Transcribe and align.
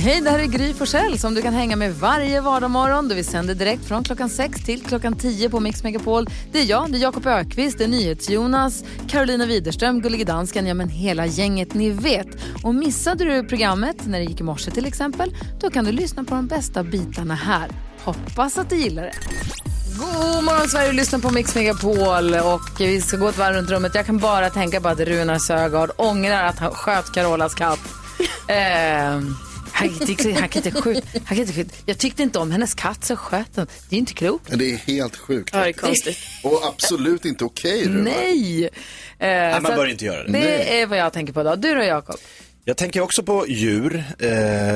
Hej, 0.00 0.20
det 0.20 0.30
här 0.30 0.38
är 0.38 0.46
Gry 0.46 0.74
Forssell 0.74 1.18
som 1.18 1.34
du 1.34 1.42
kan 1.42 1.54
hänga 1.54 1.76
med 1.76 1.94
varje 1.94 2.40
vardagsmorgon. 2.40 3.08
Vi 3.08 3.24
sänder 3.24 3.54
direkt 3.54 3.84
från 3.84 4.04
klockan 4.04 4.28
6 4.30 4.64
till 4.64 4.82
klockan 4.82 5.16
10 5.16 5.50
på 5.50 5.60
Mix 5.60 5.82
Megapol. 5.82 6.26
Det 6.52 6.60
är 6.60 6.64
jag, 6.64 6.92
det 6.92 6.98
är 6.98 7.00
Jakob 7.00 7.26
Ökvist, 7.26 7.78
det 7.78 7.84
är 7.84 7.88
NyhetsJonas, 7.88 8.84
Carolina 9.08 9.46
Widerström, 9.46 10.00
Gullige 10.00 10.24
Dansken, 10.24 10.66
ja 10.66 10.74
men 10.74 10.88
hela 10.88 11.26
gänget 11.26 11.74
ni 11.74 11.90
vet. 11.90 12.26
Och 12.64 12.74
missade 12.74 13.24
du 13.24 13.48
programmet 13.48 14.06
när 14.06 14.18
det 14.18 14.24
gick 14.24 14.40
i 14.40 14.42
morse 14.42 14.70
till 14.70 14.86
exempel, 14.86 15.36
då 15.60 15.70
kan 15.70 15.84
du 15.84 15.92
lyssna 15.92 16.24
på 16.24 16.34
de 16.34 16.46
bästa 16.46 16.82
bitarna 16.82 17.34
här. 17.34 17.70
Hoppas 18.04 18.58
att 18.58 18.70
du 18.70 18.76
gillar 18.76 19.02
det. 19.02 19.14
God 19.98 20.44
morgon 20.44 20.68
Sverige, 20.68 20.92
lyssna 20.92 21.18
på 21.18 21.30
Mix 21.30 21.54
Megapol 21.54 22.34
och 22.34 22.80
vi 22.80 23.00
ska 23.00 23.16
gå 23.16 23.28
ett 23.28 23.38
varv 23.38 23.54
runt 23.54 23.70
rummet. 23.70 23.94
Jag 23.94 24.06
kan 24.06 24.18
bara 24.18 24.50
tänka 24.50 24.80
på 24.80 24.88
att 24.88 25.00
Runar 25.00 25.38
Sögaard 25.38 25.90
ångrar 25.96 26.44
att 26.44 26.58
han 26.58 26.70
sköt 26.70 27.12
Carolas 27.12 27.54
katt. 27.54 27.80
eh, 28.48 29.47
han, 29.78 29.88
han 30.40 30.48
kan 30.48 30.62
inte 30.66 30.82
skjuta. 30.82 31.00
Han 31.14 31.36
kan 31.36 31.38
inte 31.38 31.52
skjuta. 31.52 31.74
Jag 31.86 31.98
tyckte 31.98 32.22
inte 32.22 32.38
om 32.38 32.50
hennes 32.50 32.74
katt 32.74 33.04
så 33.04 33.16
sköt 33.16 33.54
den. 33.54 33.66
Det 33.88 33.96
är 33.96 33.98
inte 33.98 34.14
klokt. 34.14 34.58
Det 34.58 34.72
är 34.72 34.76
helt 34.76 35.16
sjukt. 35.16 35.50
Ja, 35.52 35.60
det 35.60 35.68
är 35.68 35.72
konstigt. 35.72 36.18
Och 36.44 36.66
absolut 36.66 37.24
inte 37.24 37.44
okej. 37.44 37.84
Runar. 37.88 38.02
Nej! 38.02 38.64
Eh, 38.64 38.70
Nej, 39.18 39.60
man 39.60 39.76
bör 39.76 39.86
inte 39.86 40.04
göra 40.04 40.24
det. 40.24 40.32
Det 40.32 40.80
är 40.80 40.86
vad 40.86 40.98
jag 40.98 41.12
tänker 41.12 41.32
på 41.32 41.40
idag. 41.40 41.60
Du 41.60 41.74
då 41.74 41.82
Jakob? 41.82 42.16
Jag 42.64 42.76
tänker 42.76 43.00
också 43.00 43.22
på 43.22 43.46
djur. 43.48 44.04
Eh, 44.18 44.28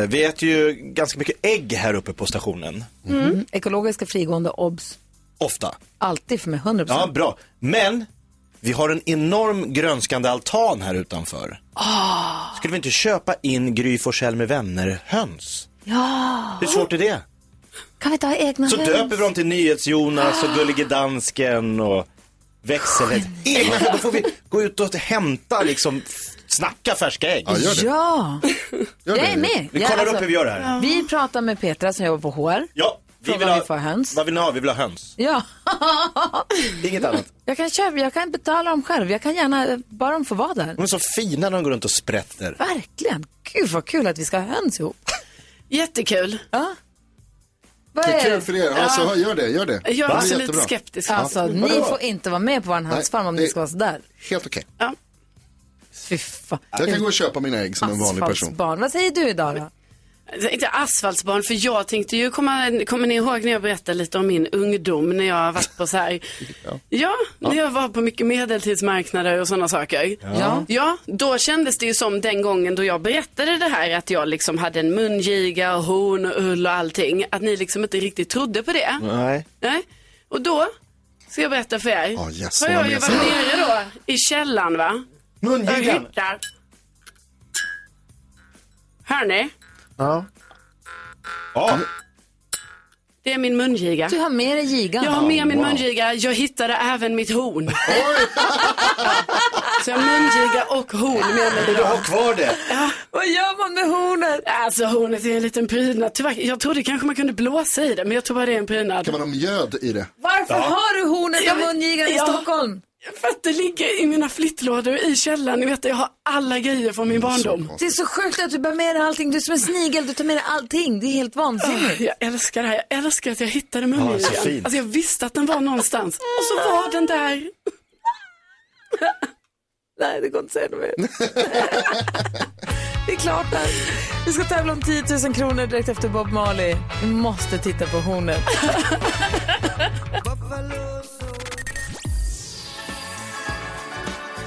vi 0.09 0.25
äter 0.25 0.49
ju 0.49 0.73
ganska 0.73 1.19
mycket 1.19 1.37
ägg 1.43 1.73
här 1.73 1.95
uppe 1.95 2.13
på 2.13 2.27
stationen. 2.27 2.85
Mm. 3.09 3.47
Ekologiska 3.53 4.07
frigående 4.07 4.51
obs. 4.51 4.99
Ofta. 5.39 5.75
Alltid 5.99 6.41
för 6.41 6.51
mig, 6.51 6.61
100%. 6.65 6.85
Ja, 6.89 7.07
bra. 7.15 7.39
Men 7.59 8.07
vi 8.65 8.73
har 8.73 8.89
en 8.91 9.03
enorm 9.07 9.73
grönskande 9.73 10.29
altan 10.31 10.83
här 10.83 10.95
utanför. 10.95 11.61
Skulle 12.57 12.73
vi 12.73 12.77
inte 12.77 12.91
köpa 12.91 13.35
in 13.43 13.75
Gry 13.75 13.99
Forssell 13.99 14.37
med 14.37 14.49
vänner-höns? 14.49 15.69
Ja! 15.85 16.59
Hur 16.61 16.67
svårt 16.67 16.93
är 16.93 16.99
det? 16.99 17.21
Kan 17.99 18.11
vi 18.11 18.15
inte 18.15 18.27
ha 18.27 18.35
egna 18.37 18.69
Så 18.69 18.77
höns? 18.77 18.89
döper 18.89 19.17
vi 19.17 19.23
dem 19.23 19.35
till 19.35 19.47
NyhetsJonas 19.47 20.43
och 20.43 20.49
Gullige 20.57 20.85
Dansken 20.85 21.81
och 21.81 22.07
Växelhäst. 22.63 23.27
Egna 23.45 23.77
höns, 23.77 23.93
då 23.93 23.99
får 23.99 24.13
vi 24.13 24.25
gå 24.49 24.63
ut 24.63 24.81
och 24.81 24.95
hämta 24.95 25.63
liksom, 25.63 26.03
snacka 26.47 26.95
färska 26.95 27.37
ägg. 27.37 27.45
Ja, 27.49 27.59
gör 27.59 27.75
det. 27.75 27.83
Ja! 27.87 28.41
Gör 28.73 28.87
Jag 29.05 29.17
det. 29.17 29.21
är 29.27 29.37
med. 29.37 29.69
Vi 29.73 29.81
Jag- 29.81 29.91
kollar 29.91 30.01
alltså, 30.03 30.17
upp 30.17 30.23
hur 30.23 30.27
vi 30.27 30.33
gör 30.33 30.45
det 30.45 30.51
här. 30.51 30.81
Vi 30.81 31.09
pratar 31.09 31.41
med 31.41 31.61
Petra 31.61 31.93
som 31.93 32.07
jobbar 32.07 32.31
på 32.31 32.43
HR. 32.51 32.67
Ja, 32.75 32.99
vi 33.25 33.33
vill 33.39 33.49
ha, 33.49 33.55
vi 33.61 33.67
får 33.67 33.77
höns. 33.77 34.17
Vad 34.17 34.27
vill 34.27 34.35
ni 34.35 34.41
ha? 34.41 34.51
Vi 34.51 34.61
vill 34.61 34.69
ha 34.71 34.77
höns. 34.77 35.15
Ja. 35.17 35.43
Inget 36.85 37.05
annat. 37.05 37.25
Jag 37.45 37.57
kan 37.57 37.71
köpa, 37.71 37.97
jag 37.97 38.15
kan 38.15 38.31
betala 38.31 38.71
dem 38.71 38.83
själv. 38.83 39.11
Jag 39.11 39.23
kan 39.23 39.35
gärna, 39.35 39.79
bara 39.89 40.13
de 40.13 40.25
får 40.25 40.37
vara 40.37 40.55
där. 40.55 40.75
De 40.75 40.83
är 40.83 40.87
så 40.87 40.99
fina 41.17 41.41
när 41.41 41.51
de 41.51 41.63
går 41.63 41.71
runt 41.71 41.85
och 41.85 41.91
sprätter. 41.91 42.57
Verkligen. 42.59 43.27
Gud 43.53 43.69
vad 43.69 43.85
kul 43.85 44.07
att 44.07 44.19
vi 44.19 44.25
ska 44.25 44.39
ha 44.39 44.47
höns 44.47 44.81
ihop. 44.81 45.11
Jättekul. 45.69 46.39
Ja. 46.51 46.75
Vad 47.93 48.05
Det 48.07 48.13
är 48.13 48.19
är 48.19 48.31
kul 48.31 48.41
för 48.41 48.57
er. 48.57 48.71
Alltså, 48.71 49.17
gör 49.17 49.35
det, 49.35 49.49
gör 49.49 49.67
det. 49.67 49.81
Jag 49.91 50.11
är 50.11 50.17
också 50.17 50.39
lite 50.39 50.53
skeptisk. 50.53 51.11
Alltså, 51.11 51.47
ni 51.47 51.61
Vadå? 51.61 51.85
får 51.85 52.01
inte 52.01 52.31
vara 52.31 52.39
med 52.41 52.65
på 52.65 52.69
vår 52.69 52.81
hönsfarm 52.81 53.27
om 53.27 53.37
ni 53.37 53.49
ska 53.49 53.61
vara 53.61 53.69
sådär. 53.69 54.01
Helt 54.31 54.47
okej. 54.47 54.67
Ja. 54.79 54.95
Fy 55.93 56.19
fan. 56.19 56.59
Jag 56.71 56.89
kan 56.89 57.01
gå 57.01 57.07
och 57.07 57.13
köpa 57.13 57.41
mina 57.41 57.59
ägg 57.59 57.77
som 57.77 57.91
en 57.91 57.99
vanlig 57.99 58.21
person. 58.25 58.33
Asfaltsbarn. 58.33 58.81
Vad 58.81 58.93
säger 58.93 59.11
du 59.11 59.29
idag 59.29 59.57
då? 59.57 59.71
Inte 60.51 60.69
asfaltsbarn, 60.69 61.43
för 61.43 61.65
jag 61.67 61.89
tänkte 61.89 62.17
ju, 62.17 62.31
komma, 62.31 62.71
kommer 62.87 63.07
ni 63.07 63.15
ihåg 63.15 63.45
när 63.45 63.53
jag 63.53 63.63
berättade 63.63 63.99
lite 63.99 64.19
om 64.19 64.27
min 64.27 64.47
ungdom 64.47 65.17
när 65.17 65.25
jag 65.25 65.35
har 65.35 65.53
varit 65.53 65.77
på 65.77 65.87
så 65.87 65.97
här, 65.97 66.21
ja, 66.89 67.15
när 67.39 67.55
jag 67.55 67.71
var 67.71 67.89
på 67.89 68.01
mycket 68.01 68.27
medeltidsmarknader 68.27 69.41
och 69.41 69.49
sådana 69.49 69.69
saker. 69.69 70.17
Ja. 70.23 70.65
Ja, 70.69 70.97
då 71.07 71.39
kändes 71.39 71.79
det 71.79 71.87
ju 71.87 71.95
som 71.95 72.21
den 72.21 72.43
gången 72.43 72.75
då 72.75 72.85
jag 72.85 73.01
berättade 73.01 73.59
det 73.59 73.69
här 73.69 73.91
att 73.91 74.11
jag 74.11 74.29
liksom 74.29 74.59
hade 74.59 74.81
en 74.81 74.95
mungiga 74.95 75.77
och 75.77 75.83
horn 75.83 76.27
och 76.27 76.43
ull 76.43 76.67
och 76.67 76.73
allting, 76.73 77.25
att 77.31 77.43
ni 77.43 77.57
liksom 77.57 77.83
inte 77.83 77.97
riktigt 77.97 78.29
trodde 78.31 78.63
på 78.63 78.73
det. 78.73 78.99
Nej. 79.03 79.47
Nej. 79.61 79.83
Och 80.29 80.41
då, 80.41 80.69
ska 81.29 81.43
jag 81.43 81.51
berätta 81.51 81.79
för 81.79 81.91
er, 81.91 82.09
Ja, 82.09 82.31
yes, 82.31 82.63
har 82.63 82.69
jag 82.69 82.89
ju 82.91 82.99
varit 82.99 83.11
nere 83.11 83.67
då 83.67 84.13
i 84.13 84.17
källaren 84.19 84.77
va. 84.77 85.05
Mungigan. 85.41 86.07
Hör 89.05 89.27
ni? 89.27 89.49
Ja. 89.99 90.25
Det 93.25 93.33
är 93.33 93.39
min 93.39 93.57
mungiga. 93.57 94.09
Du 94.09 94.19
har 94.19 94.31
med 94.31 94.57
dig 94.57 94.65
gigan. 94.65 95.05
Jag 95.05 95.11
har 95.11 95.23
med 95.23 95.47
min 95.47 95.59
wow. 95.59 95.67
mungiga. 95.67 96.15
Jag 96.15 96.35
hittade 96.35 96.75
även 96.75 97.15
mitt 97.15 97.31
horn. 97.33 97.71
Så 99.85 99.91
jag 99.91 99.99
har 99.99 100.21
mungiga 100.21 100.65
och 100.69 100.93
horn 100.93 101.35
med 101.35 101.55
mig. 101.55 101.75
Du 101.77 101.83
har 101.83 101.97
kvar 101.97 102.35
det. 102.35 102.57
Vad 103.11 103.27
gör 103.27 103.59
man 103.59 103.75
med 103.75 103.85
hornet? 103.99 104.41
Alltså 104.47 104.85
hornet 104.85 105.25
är 105.25 105.37
en 105.37 105.43
liten 105.43 105.69
prydnad. 105.69 106.15
Tyvärr, 106.15 106.35
jag 106.47 106.61
trodde 106.61 106.83
kanske 106.83 107.07
man 107.07 107.15
kunde 107.15 107.33
blåsa 107.33 107.85
i 107.85 107.95
det, 107.95 108.05
men 108.05 108.13
jag 108.15 108.25
tror 108.25 108.35
bara 108.35 108.47
det 108.47 108.55
är 108.55 108.59
en 108.59 108.67
prydnad. 108.67 109.05
Kan 109.05 109.13
man 109.13 109.21
ha 109.21 109.29
mjöd 109.29 109.75
i 109.83 109.93
det? 109.93 110.07
Varför 110.17 110.55
har 110.55 110.95
du 111.01 111.09
hornet 111.09 111.47
vet- 111.47 111.57
mungigan 111.67 112.09
i 112.09 112.17
ja. 112.17 112.27
Stockholm? 112.27 112.83
För 113.21 113.29
att 113.29 113.43
det 113.43 113.53
ligger 113.53 114.01
i 114.03 114.07
mina 114.07 114.29
flyttlådor 114.29 114.97
i 114.97 115.17
källaren. 115.17 115.61
Ni 115.61 115.67
vet, 115.67 115.85
jag 115.85 115.95
har 115.95 116.09
alla 116.23 116.59
grejer 116.59 116.93
från 116.93 117.09
min 117.09 117.21
barndom. 117.21 117.73
Det 117.79 117.87
är 117.87 117.91
så 117.91 118.07
sjukt 118.07 118.41
att 118.43 118.51
du 118.51 118.59
bär 118.59 118.75
med 118.75 118.97
dig 118.97 119.03
allting. 119.03 119.31
Du 119.31 119.37
är 119.37 119.41
som 119.41 119.53
en 119.53 119.59
snigel, 119.61 120.07
du 120.07 120.15
tar 120.15 120.25
med 120.25 120.37
dig 120.37 120.45
allting. 120.47 121.01
Det 121.01 121.07
är 121.07 121.13
helt 121.13 121.37
vansinnigt. 121.37 122.01
Jag 122.01 122.15
älskar 122.21 122.63
det 122.63 122.69
här. 122.69 122.83
Jag 122.91 122.99
älskar 123.05 123.31
att 123.33 123.41
jag 123.41 123.49
hittade 123.49 123.87
Ja, 123.87 123.93
så 123.97 124.01
mungigan. 124.05 124.33
fint. 124.45 124.65
alltså 124.65 124.77
jag 124.77 124.85
visste 124.85 125.27
att 125.27 125.35
den 125.35 125.47
var 125.47 125.61
någonstans. 125.61 126.17
Och 126.17 126.45
så 126.45 126.55
var 126.71 126.93
den 126.93 127.07
där. 127.07 127.51
Nej, 130.01 130.21
det 130.21 130.29
går 130.29 130.41
inte 130.43 130.65
att 130.65 130.71
säga 130.71 130.81
mer. 130.81 130.95
det 133.07 133.13
är 133.13 133.17
klart 133.17 133.51
där. 133.51 133.69
Vi 134.27 134.33
ska 134.33 134.45
tävla 134.45 134.73
om 134.73 134.83
10 134.83 135.05
000 135.25 135.35
kronor 135.35 135.67
direkt 135.67 135.89
efter 135.89 136.09
Bob 136.09 136.33
Marley. 136.33 136.77
Vi 137.03 137.07
måste 137.09 137.59
titta 137.59 137.87
på 137.87 137.97
hornet. 137.97 138.41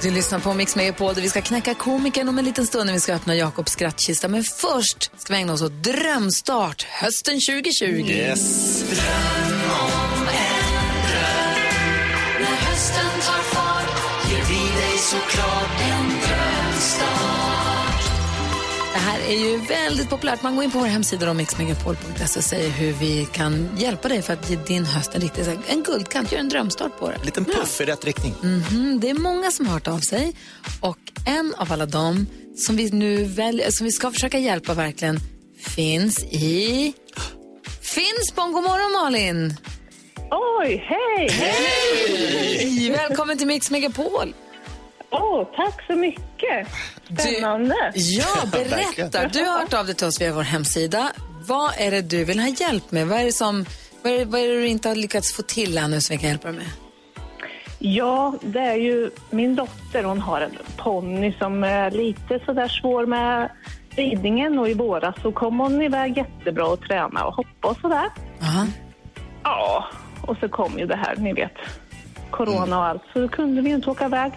Du 0.06 0.12
lyssnar 0.12 0.38
på 0.38 0.54
Mix 0.54 0.76
Megapol 0.76 1.14
där 1.14 1.22
vi 1.22 1.28
ska 1.28 1.42
knäcka 1.42 1.74
komikern 1.74 2.28
om 2.28 2.38
en 2.38 2.44
liten 2.44 2.66
stund 2.66 2.86
när 2.86 2.92
vi 2.92 3.00
ska 3.00 3.14
öppna 3.14 3.34
Jakobs 3.34 3.72
skrattkista. 3.72 4.28
Men 4.28 4.44
först 4.44 5.10
ska 5.20 5.32
vi 5.32 5.38
ägna 5.38 5.52
oss 5.52 5.62
åt 5.62 5.72
Drömstart 5.72 6.82
hösten 6.82 7.34
2020. 7.34 7.84
Yes. 7.86 8.84
Det 18.96 19.00
här 19.00 19.20
är 19.28 19.34
ju 19.34 19.56
väldigt 19.56 20.10
populärt. 20.10 20.42
Man 20.42 20.54
går 20.54 20.64
in 20.64 20.70
på 20.70 20.78
vår 20.78 20.86
hemsida 20.86 21.30
om 21.30 21.36
mixmegapol.se 21.36 22.38
och 22.38 22.44
säger 22.44 22.70
hur 22.70 22.92
vi 22.92 23.28
kan 23.32 23.68
hjälpa 23.76 24.08
dig 24.08 24.22
för 24.22 24.32
att 24.32 24.50
ge 24.50 24.56
din 24.56 24.84
höst 24.84 25.14
en 25.14 25.20
riktig 25.20 25.44
en 25.68 25.82
guldkant, 25.82 26.32
göra 26.32 26.40
en 26.40 26.48
drömstart 26.48 26.98
på 26.98 27.08
det. 27.08 27.14
En 27.14 27.22
liten 27.24 27.44
puff 27.44 27.80
i 27.80 27.84
rätt 27.84 28.04
riktning. 28.04 28.34
Mm, 28.42 29.00
det 29.00 29.10
är 29.10 29.14
många 29.14 29.50
som 29.50 29.66
har 29.66 29.74
hört 29.74 29.88
av 29.88 29.98
sig 29.98 30.36
och 30.80 30.98
en 31.26 31.54
av 31.58 31.72
alla 31.72 31.86
dem 31.86 32.26
som 32.56 32.76
vi 32.76 32.90
nu 32.90 33.24
väljer, 33.24 33.70
som 33.70 33.84
vi 33.84 33.92
ska 33.92 34.10
försöka 34.10 34.38
hjälpa 34.38 34.74
verkligen 34.74 35.20
finns 35.58 36.24
i 36.24 36.92
Finspång. 37.80 38.52
God 38.52 38.64
morgon 38.64 38.92
Malin! 38.92 39.54
Oj, 40.60 40.84
hej! 40.88 41.28
Hej! 41.30 42.90
Välkommen 42.90 43.38
till 43.38 43.46
Mix 43.46 43.70
Megapol. 43.70 44.34
Åh, 45.10 45.44
tack 45.56 45.86
så 45.86 45.92
mycket. 45.92 46.68
Spännande. 47.04 47.74
Ja, 47.94 48.26
berätta. 48.52 49.28
Du 49.28 49.44
har 49.44 49.58
hört 49.58 49.74
av 49.74 49.86
dig 49.86 49.94
till 49.94 50.06
oss 50.06 50.20
via 50.20 50.32
vår 50.32 50.42
hemsida. 50.42 51.12
Vad 51.46 51.72
är 51.78 51.90
det 51.90 52.02
du 52.02 52.24
vill 52.24 52.40
ha 52.40 52.48
hjälp 52.48 52.90
med? 52.92 53.06
Vad 53.06 53.20
är 53.20 53.24
det, 53.24 53.32
som, 53.32 53.64
vad 54.02 54.12
är 54.12 54.24
vad 54.24 54.40
är 54.40 54.48
det 54.48 54.54
du 54.54 54.66
inte 54.68 54.88
har 54.88 54.96
lyckats 54.96 55.32
få 55.32 55.42
till 55.42 55.78
ännu 55.78 56.00
som 56.00 56.14
vi 56.14 56.20
kan 56.20 56.28
hjälpa 56.30 56.48
dig 56.48 56.56
med? 56.56 56.66
Ja, 57.78 58.34
det 58.42 58.60
är 58.60 58.74
ju 58.76 59.10
min 59.30 59.56
dotter. 59.56 60.02
Hon 60.04 60.20
har 60.20 60.40
en 60.40 60.58
ponny 60.76 61.32
som 61.38 61.64
är 61.64 61.90
lite 61.90 62.40
sådär 62.46 62.68
svår 62.68 63.06
med 63.06 63.50
ridningen 63.90 64.58
och 64.58 64.68
i 64.68 64.74
våras 64.74 65.14
så 65.22 65.32
kom 65.32 65.58
hon 65.58 65.82
iväg 65.82 66.16
jättebra 66.16 66.66
och 66.66 66.80
träna 66.80 67.24
och 67.24 67.34
hoppa 67.34 67.68
och 67.68 67.76
sådär. 67.80 68.08
Aha. 68.42 68.66
Ja, 69.42 69.84
och 70.26 70.36
så 70.40 70.48
kom 70.48 70.78
ju 70.78 70.86
det 70.86 70.96
här, 70.96 71.16
ni 71.16 71.32
vet, 71.32 71.54
corona 72.30 72.78
och 72.78 72.84
allt. 72.84 73.02
Så 73.12 73.18
då 73.20 73.28
kunde 73.28 73.62
vi 73.62 73.70
inte 73.70 73.90
åka 73.90 74.04
iväg. 74.06 74.32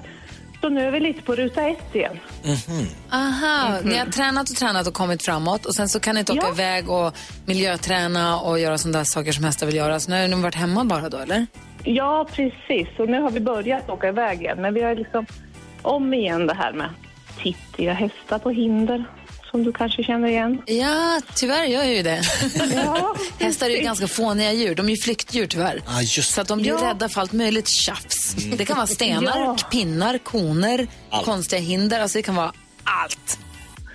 Så 0.62 0.70
nu 0.70 0.88
är 0.88 0.92
vi 0.92 1.00
lite 1.00 1.22
på 1.22 1.36
ruta 1.36 1.68
ett 1.68 1.96
igen. 1.96 2.20
Aha, 3.12 3.80
ni 3.84 3.98
har 3.98 4.06
tränat 4.06 4.50
och 4.50 4.56
tränat 4.56 4.88
och 4.88 4.94
kommit 4.94 5.24
framåt 5.26 5.66
och 5.66 5.76
sen 5.76 5.90
så 5.90 6.00
kan 6.00 6.16
ni 6.16 6.20
inte 6.20 6.32
åka 6.32 6.42
Ja. 6.48 6.52
iväg 6.54 6.90
och 6.90 7.14
miljöträna 7.46 8.40
och 8.40 8.60
göra 8.60 8.78
sådana 8.78 8.98
där 8.98 9.06
saker 9.06 9.32
som 9.32 9.44
hästar 9.44 9.66
vill 9.66 9.76
göra. 9.76 10.00
Så 10.00 10.12
nu 10.12 10.22
har 10.22 10.28
ni 10.28 10.42
varit 10.42 10.56
hemma 10.56 10.84
bara 10.86 11.10
då, 11.10 11.18
eller? 11.18 11.48
Ja, 11.84 12.28
precis. 12.36 12.88
Och 13.00 13.10
nu 13.10 13.22
har 13.22 13.30
vi 13.32 13.40
börjat 13.40 13.90
åka 13.90 14.08
iväg 14.08 14.42
igen. 14.42 14.62
Men 14.62 14.74
vi 14.74 14.82
har 14.84 14.96
liksom 14.96 15.26
om 15.82 16.14
igen 16.14 16.48
det 16.48 16.54
här 16.54 16.74
med 16.74 16.90
tittiga 17.44 17.94
hästar 17.94 18.40
på 18.40 18.50
hinder. 18.50 19.06
Som 19.52 19.64
du 19.64 19.72
kanske 19.72 20.04
känner 20.04 20.28
igen. 20.28 20.62
Ja, 20.66 21.22
tyvärr 21.36 21.64
gör 21.66 21.84
jag 21.84 21.96
ju 21.96 22.04
det. 22.04 22.22
Ja, 22.76 23.16
Hästar 23.40 23.66
är 23.70 23.76
ju 23.78 23.82
ganska 23.84 24.08
fåniga 24.08 24.54
djur. 24.54 24.76
De 24.76 24.86
är 24.86 24.90
ju 24.90 24.98
flyktdjur 24.98 25.48
tyvärr. 25.48 25.82
Ah, 25.88 26.02
just 26.02 26.34
Så 26.34 26.42
att 26.42 26.48
de 26.48 26.58
blir 26.62 26.72
Ja. 26.72 26.90
rädda 26.90 27.10
för 27.10 27.22
allt 27.22 27.32
möjligt 27.34 27.68
tjafs. 27.68 28.34
Det 28.58 28.66
kan 28.66 28.76
vara 28.78 28.88
stenar, 28.88 29.40
Ja. 29.40 29.56
pinnar, 29.72 30.18
koner, 30.18 30.88
Allt. 31.10 31.26
konstiga 31.26 31.62
hinder. 31.62 32.00
Alltså 32.00 32.18
det 32.18 32.22
kan 32.24 32.36
vara 32.36 32.52
allt. 32.84 33.40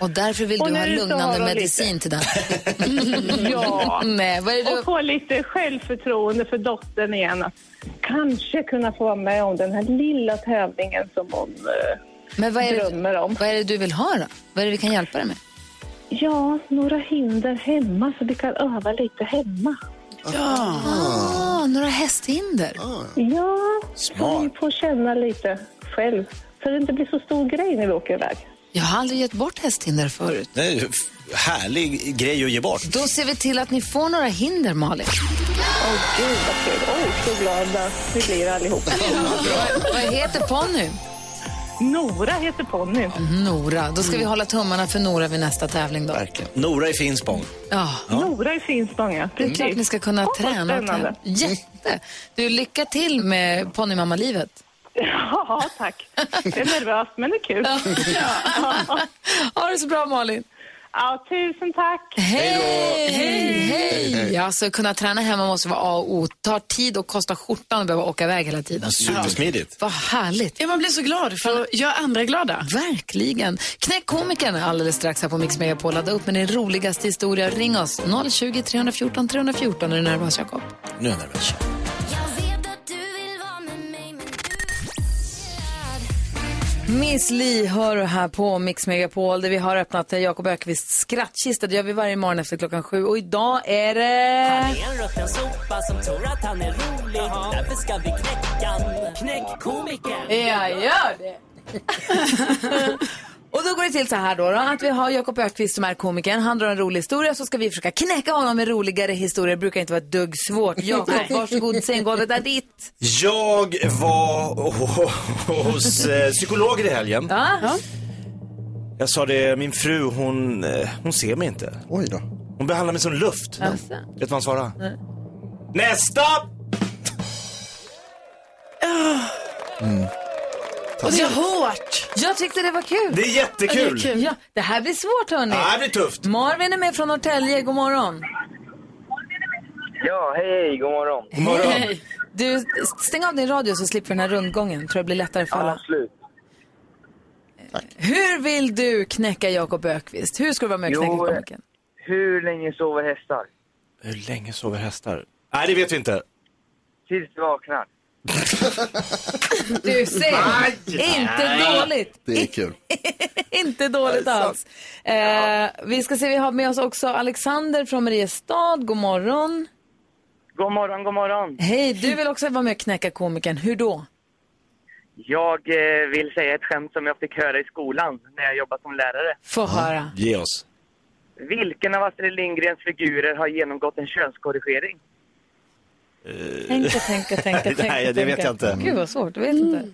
Och 0.00 0.10
därför 0.10 0.44
vill 0.44 0.60
Och 0.60 0.68
du 0.70 0.76
ha 0.78 0.86
lugnande 0.86 1.38
medicin 1.40 1.98
till 2.00 2.10
den. 2.10 2.20
Ja. 3.50 4.02
Nej, 4.04 4.40
vad 4.40 4.54
är 4.54 4.64
det 4.64 4.78
Och 4.78 4.84
få 4.84 5.00
lite 5.00 5.42
självförtroende 5.42 6.44
för 6.44 6.58
dottern 6.58 7.14
igen. 7.14 7.42
Att 7.42 7.52
kanske 8.00 8.62
kunna 8.62 8.92
få 8.92 9.04
vara 9.04 9.16
med 9.16 9.44
om 9.44 9.56
den 9.56 9.72
här 9.72 9.82
lilla 9.82 10.36
tävlingen 10.36 11.08
som 11.14 11.26
hon 11.30 11.50
eh, 11.50 12.13
Men 12.36 12.52
vad 12.54 12.64
är, 12.64 12.72
det, 12.75 12.88
drömmer 12.90 13.14
om. 13.16 13.36
vad 13.40 13.48
är 13.48 13.54
det 13.54 13.64
du 13.64 13.76
vill 13.76 13.92
ha 13.92 14.14
då? 14.19 14.25
Vad 14.52 14.62
är 14.62 14.66
det 14.66 14.70
vi 14.72 14.78
kan 14.78 14.92
hjälpa 14.92 15.19
dig 15.19 15.26
med? 15.26 15.36
Ja, 16.08 16.58
några 16.69 16.96
hinder 16.98 17.54
hemma 17.54 18.12
så 18.19 18.25
vi 18.25 18.34
kan 18.34 18.56
öva 18.56 18.92
lite 18.92 19.25
hemma. 19.25 19.76
Ah, 20.38 21.66
några 21.66 21.86
hästhinder. 21.88 22.72
Ja, 23.14 23.58
Smart. 23.94 24.19
så 24.19 24.38
vi 24.38 24.50
får 24.60 24.70
känna 24.70 25.14
lite 25.14 25.58
själv. 25.96 26.25
Så 26.62 26.70
det 26.70 26.76
inte 26.76 26.92
blir 26.92 27.06
så 27.06 27.19
stor 27.19 27.48
grej 27.48 27.76
när 27.76 27.86
vi 27.86 27.92
åker 27.92 28.14
iväg. 28.14 28.36
Jag 28.72 28.82
har 28.82 28.98
aldrig 29.00 29.20
gett 29.20 29.32
bort 29.32 29.58
hästhinder 29.58 30.08
förut. 30.08 30.48
Det 30.54 30.60
är 30.60 30.70
ju 30.70 30.86
f- 30.90 31.34
härlig 31.34 32.16
grej 32.16 32.44
att 32.44 32.50
ge 32.50 32.60
bort. 32.60 32.82
Då 32.84 32.98
ser 32.98 33.25
vi 33.25 33.36
till 33.36 33.58
att 33.58 33.70
ni 33.70 33.81
får 33.81 34.08
några 34.08 34.25
hinder, 34.26 34.75
Malin. 34.75 35.06
Åh 35.08 36.16
gud 36.19 36.36
vad 36.46 36.56
kul. 36.64 36.88
Oj, 37.04 37.10
så 37.36 37.42
glada 37.42 37.90
vi 38.14 38.20
blir 38.22 38.50
allihop. 38.50 38.82
Vad 39.94 40.14
heter 40.14 40.40
ponny? 40.40 40.90
Nora 41.80 42.32
heter 42.32 42.64
ponnyn. 42.64 43.10
Nora. 43.44 43.90
Då 43.90 44.02
ska 44.02 44.16
vi 44.18 44.24
hålla 44.24 44.44
tummarna 44.44 44.86
för 44.86 44.98
Nora 44.98 45.28
vid 45.28 45.40
nästa 45.40 45.68
tävling 45.68 46.06
då. 46.06 46.12
Verkligen. 46.12 46.50
Nora 46.54 46.88
i 46.88 46.92
Finspång. 46.92 47.44
Ja, 47.70 47.88
Nora 48.10 48.54
i 48.54 48.60
Finspång, 48.60 49.14
ja. 49.16 49.28
det 49.36 49.44
är 49.44 49.48
klart 49.48 49.58
Precis. 49.58 49.76
ni 49.76 49.84
ska 49.84 49.98
kunna 49.98 50.22
Åh, 50.22 50.26
vad 50.26 50.36
träna. 50.36 50.60
och 50.78 50.84
spännande. 50.84 50.92
tävla. 50.92 51.14
Jätte. 51.22 52.00
Du, 52.34 52.48
lycka 52.48 52.84
till 52.84 53.24
med 53.24 53.74
ponnymammalivet. 53.74 54.48
Ja, 54.96 55.62
tack. 55.78 56.06
Det 56.44 56.56
är 56.60 56.80
nervöst, 56.80 57.10
men 57.16 57.30
det 57.30 57.36
är 57.36 57.44
kul. 57.44 57.66
Ja. 58.14 58.98
Ha 59.54 59.68
det 59.68 59.78
så 59.78 59.86
bra, 59.86 60.06
Malin. 60.06 60.44
Ja, 60.96 61.25
tusen 61.29 61.73
tack. 61.73 62.14
Hej! 62.17 62.61
Hej! 63.11 64.12
Hej! 64.12 64.37
Alltså, 64.37 64.70
kunna 64.70 64.94
träna 64.94 65.20
hemma 65.20 65.46
måste 65.46 65.69
vara 65.69 65.81
A 65.81 65.94
och 65.96 66.14
O. 66.14 66.26
tar 66.41 66.58
tid 66.61 66.96
och 66.96 67.06
kostar 67.06 67.35
skjortan 67.35 67.81
att 67.81 67.87
behöva 67.87 68.05
åka 68.05 68.25
iväg 68.25 68.46
hela 68.46 68.62
tiden. 68.62 68.93
Supersmidigt. 68.93 69.81
Vad 69.81 69.91
härligt. 69.91 70.61
Ja, 70.61 70.67
man 70.67 70.79
blir 70.79 70.88
så 70.88 71.02
glad 71.02 71.38
för 71.38 71.61
att 71.62 71.75
göra 71.75 71.93
andra 71.93 72.25
glada. 72.25 72.67
Verkligen. 72.73 73.58
Knäck 73.79 74.06
komikern 74.06 74.56
alldeles 74.56 74.96
strax 74.96 75.23
här 75.23 75.29
på 75.29 75.38
Mix 75.38 75.58
Megapol. 75.58 75.94
Ladda 75.94 76.12
upp 76.12 76.26
med 76.26 76.35
din 76.35 76.46
roligaste 76.46 77.08
historia. 77.08 77.50
Ring 77.50 77.76
oss. 77.79 78.00
020 78.31 78.62
314 78.62 79.29
314 79.29 79.93
är 79.93 79.96
du 79.96 80.02
nervös, 80.02 80.38
Jakob. 80.38 80.61
Nu 81.00 81.08
är 81.08 81.12
jag 81.12 81.19
nervös. 81.19 81.55
Miss 86.88 87.31
Li 87.31 87.66
hör 87.66 87.96
här 87.96 88.28
på 88.28 88.58
Mix 88.58 88.86
Megapol 88.86 89.40
där 89.40 89.50
vi 89.50 89.56
har 89.56 89.76
öppnat 89.76 90.12
Jakob 90.12 90.46
Ökvists 90.46 90.98
skrattkista. 90.98 91.66
Det 91.66 91.75
gör 91.75 91.82
vi 91.82 91.92
varje 91.92 92.16
morgon 92.16 92.38
efter 92.38 92.56
klockan 92.56 92.82
sju. 92.82 93.04
Och 93.04 93.19
idag 93.19 93.60
är 93.64 93.94
det... 93.94 94.04
en 94.90 95.02
rutten 95.02 95.28
sopa 95.28 95.82
som 95.82 96.00
tror 96.00 96.26
att 96.26 96.44
han 96.44 96.62
är 96.62 96.72
rolig 96.72 97.20
Därför 97.52 97.75
ska 97.75 97.96
vi 97.96 98.04
knäcka 98.04 98.66
han. 98.66 99.14
Knäck 99.14 99.60
komikern 99.60 100.46
Jag 100.46 100.70
gör 100.70 101.19
det. 101.19 101.38
Och 103.54 103.60
då 103.64 103.74
går 103.74 103.84
det 103.84 103.90
till 103.90 104.08
så 104.08 104.16
här 104.16 104.36
då, 104.36 104.50
då 104.50 104.58
att 104.58 104.82
vi 104.82 104.88
har 104.88 105.10
Jakob 105.10 105.38
Ökvist 105.38 105.74
som 105.74 105.84
är 105.84 105.94
komikern. 105.94 106.40
Han 106.40 106.58
drar 106.58 106.68
en 106.68 106.78
rolig 106.78 106.98
historia 106.98 107.34
så 107.34 107.46
ska 107.46 107.58
vi 107.58 107.70
försöka 107.70 107.90
knäcka 107.90 108.32
honom 108.32 108.56
med 108.56 108.68
roligare 108.68 109.12
historier. 109.12 109.56
Det 109.56 109.60
brukar 109.60 109.80
inte 109.80 109.92
vara 109.92 110.02
ett 110.02 110.12
dugg 110.12 110.34
svårt. 110.48 110.78
Jakob, 110.82 111.14
varsågod, 111.30 111.84
sänggolvet 111.84 112.30
är 112.30 112.40
ditt. 112.40 112.92
Jag 113.22 113.76
var 114.00 114.54
hos 115.72 116.06
eh, 116.06 116.30
psykologer 116.30 116.84
i 116.84 116.88
helgen. 116.88 117.26
Ja. 117.30 117.78
Jag 118.98 119.10
sa 119.10 119.26
det, 119.26 119.58
min 119.58 119.72
fru 119.72 120.02
hon, 120.02 120.64
eh, 120.64 120.88
hon 121.02 121.12
ser 121.12 121.36
mig 121.36 121.48
inte. 121.48 121.74
Oj 121.88 122.06
då. 122.10 122.18
Hon 122.58 122.66
behandlar 122.66 122.92
mig 122.92 123.00
som 123.00 123.12
luft. 123.12 123.60
Alltså. 123.60 123.94
Vet 123.94 124.20
du 124.20 124.26
vad 124.26 124.30
han 124.30 124.42
svarade? 124.42 124.98
Nästa! 125.74 126.22
Och 131.04 131.12
det 131.12 131.20
är 131.20 131.34
hårt. 131.34 132.08
Jag 132.16 132.36
tyckte 132.36 132.62
det 132.62 132.70
var 132.70 132.82
kul. 132.82 133.12
Det 133.12 133.22
är 133.22 133.36
jättekul. 133.36 134.00
Det 134.02 134.08
är 134.08 134.12
kul. 134.12 134.22
Ja, 134.22 134.34
det 134.52 134.60
här 134.60 134.80
blir 134.80 134.92
svårt 134.92 135.30
hörni. 135.30 135.54
Ja, 135.54 135.72
det 135.72 135.78
blir 135.78 135.88
tufft. 136.02 136.24
Marvin 136.24 136.72
är 136.72 136.78
med 136.78 136.96
från 136.96 137.08
Norrtälje, 137.08 137.62
god 137.62 137.74
morgon. 137.74 138.22
Ja, 140.06 140.34
hej, 140.36 140.46
hej, 140.46 140.78
god 140.78 140.90
morgon. 140.90 141.24
God 141.32 141.44
morgon. 141.44 141.72
Hej. 141.72 142.02
Du, 142.32 142.64
stäng 142.98 143.24
av 143.24 143.34
din 143.34 143.48
radio 143.48 143.74
så 143.74 143.86
slipper 143.86 144.08
den 144.08 144.18
här 144.18 144.28
rundgången. 144.28 144.88
Tror 144.88 144.98
jag 144.98 145.06
blir 145.06 145.16
lättare 145.16 145.46
för 145.46 145.56
alla. 145.56 145.72
Absolut. 145.72 146.10
Hur 147.96 148.42
vill 148.42 148.74
du 148.74 149.04
knäcka 149.04 149.50
Jakob 149.50 149.84
Ökvist? 149.84 150.40
Hur 150.40 150.52
ska 150.52 150.66
du 150.66 150.68
vara 150.68 150.78
med 150.78 150.96
och 150.96 151.28
knäcka 151.28 151.54
Jo? 151.56 151.62
Hur 151.96 152.42
länge 152.42 152.72
sover 152.72 153.02
hästar? 153.02 153.46
Hur 154.02 154.28
länge 154.28 154.52
sover 154.52 154.78
hästar? 154.78 155.24
Nej, 155.54 155.66
det 155.66 155.74
vet 155.74 155.92
vi 155.92 155.96
inte. 155.96 156.22
Tills 157.08 157.34
de 157.34 157.40
vaknar. 157.40 157.86
Du 159.82 160.06
ser, 160.06 160.34
inte 160.96 161.58
dåligt. 161.58 162.20
Det 162.24 162.42
är 162.42 162.46
kul. 162.46 162.72
inte 163.50 163.88
dåligt 163.88 164.28
alls. 164.28 164.66
Eh, 165.04 165.70
vi 165.86 166.02
ska 166.02 166.16
se, 166.16 166.28
vi 166.28 166.36
har 166.36 166.52
med 166.52 166.68
oss 166.68 166.78
också 166.78 167.08
Alexander 167.08 167.84
från 167.84 168.04
Mariestad. 168.04 168.76
God 168.76 168.96
morgon. 168.96 169.66
God 170.54 170.72
morgon, 170.72 171.04
god 171.04 171.14
morgon. 171.14 171.58
Hej, 171.58 171.92
du 171.94 172.14
vill 172.14 172.26
också 172.26 172.48
vara 172.48 172.62
med 172.62 172.70
och 172.70 172.78
knäcka 172.78 173.10
komikern. 173.10 173.56
Hur 173.56 173.76
då? 173.76 174.06
Jag 175.14 175.60
eh, 175.68 176.08
vill 176.08 176.32
säga 176.34 176.54
ett 176.54 176.64
skämt 176.64 176.92
som 176.92 177.06
jag 177.06 177.18
fick 177.18 177.36
höra 177.36 177.60
i 177.60 177.64
skolan 177.64 178.20
när 178.36 178.44
jag 178.44 178.56
jobbade 178.56 178.82
som 178.82 178.92
lärare. 178.94 179.36
Få 179.42 179.66
höra. 179.66 180.10
Ge 180.16 180.36
oss. 180.36 180.66
Vilken 181.36 181.94
av 181.94 182.02
Astrid 182.02 182.32
Lindgrens 182.32 182.78
figurer 182.78 183.36
har 183.36 183.46
genomgått 183.46 183.98
en 183.98 184.06
könskorrigering? 184.06 184.98
Tänka, 186.68 186.98
tänka, 186.98 187.36
tänka, 187.36 187.62
tänka. 187.62 187.82
Nej, 187.88 188.12
det 188.12 188.24
vet 188.24 188.36
tänka. 188.36 188.42
jag 188.42 188.74
inte. 188.74 188.84
Gud 188.84 188.96
vad 188.96 189.08
svårt, 189.08 189.36
jag 189.36 189.42
vet 189.42 189.54
inte. 189.54 189.88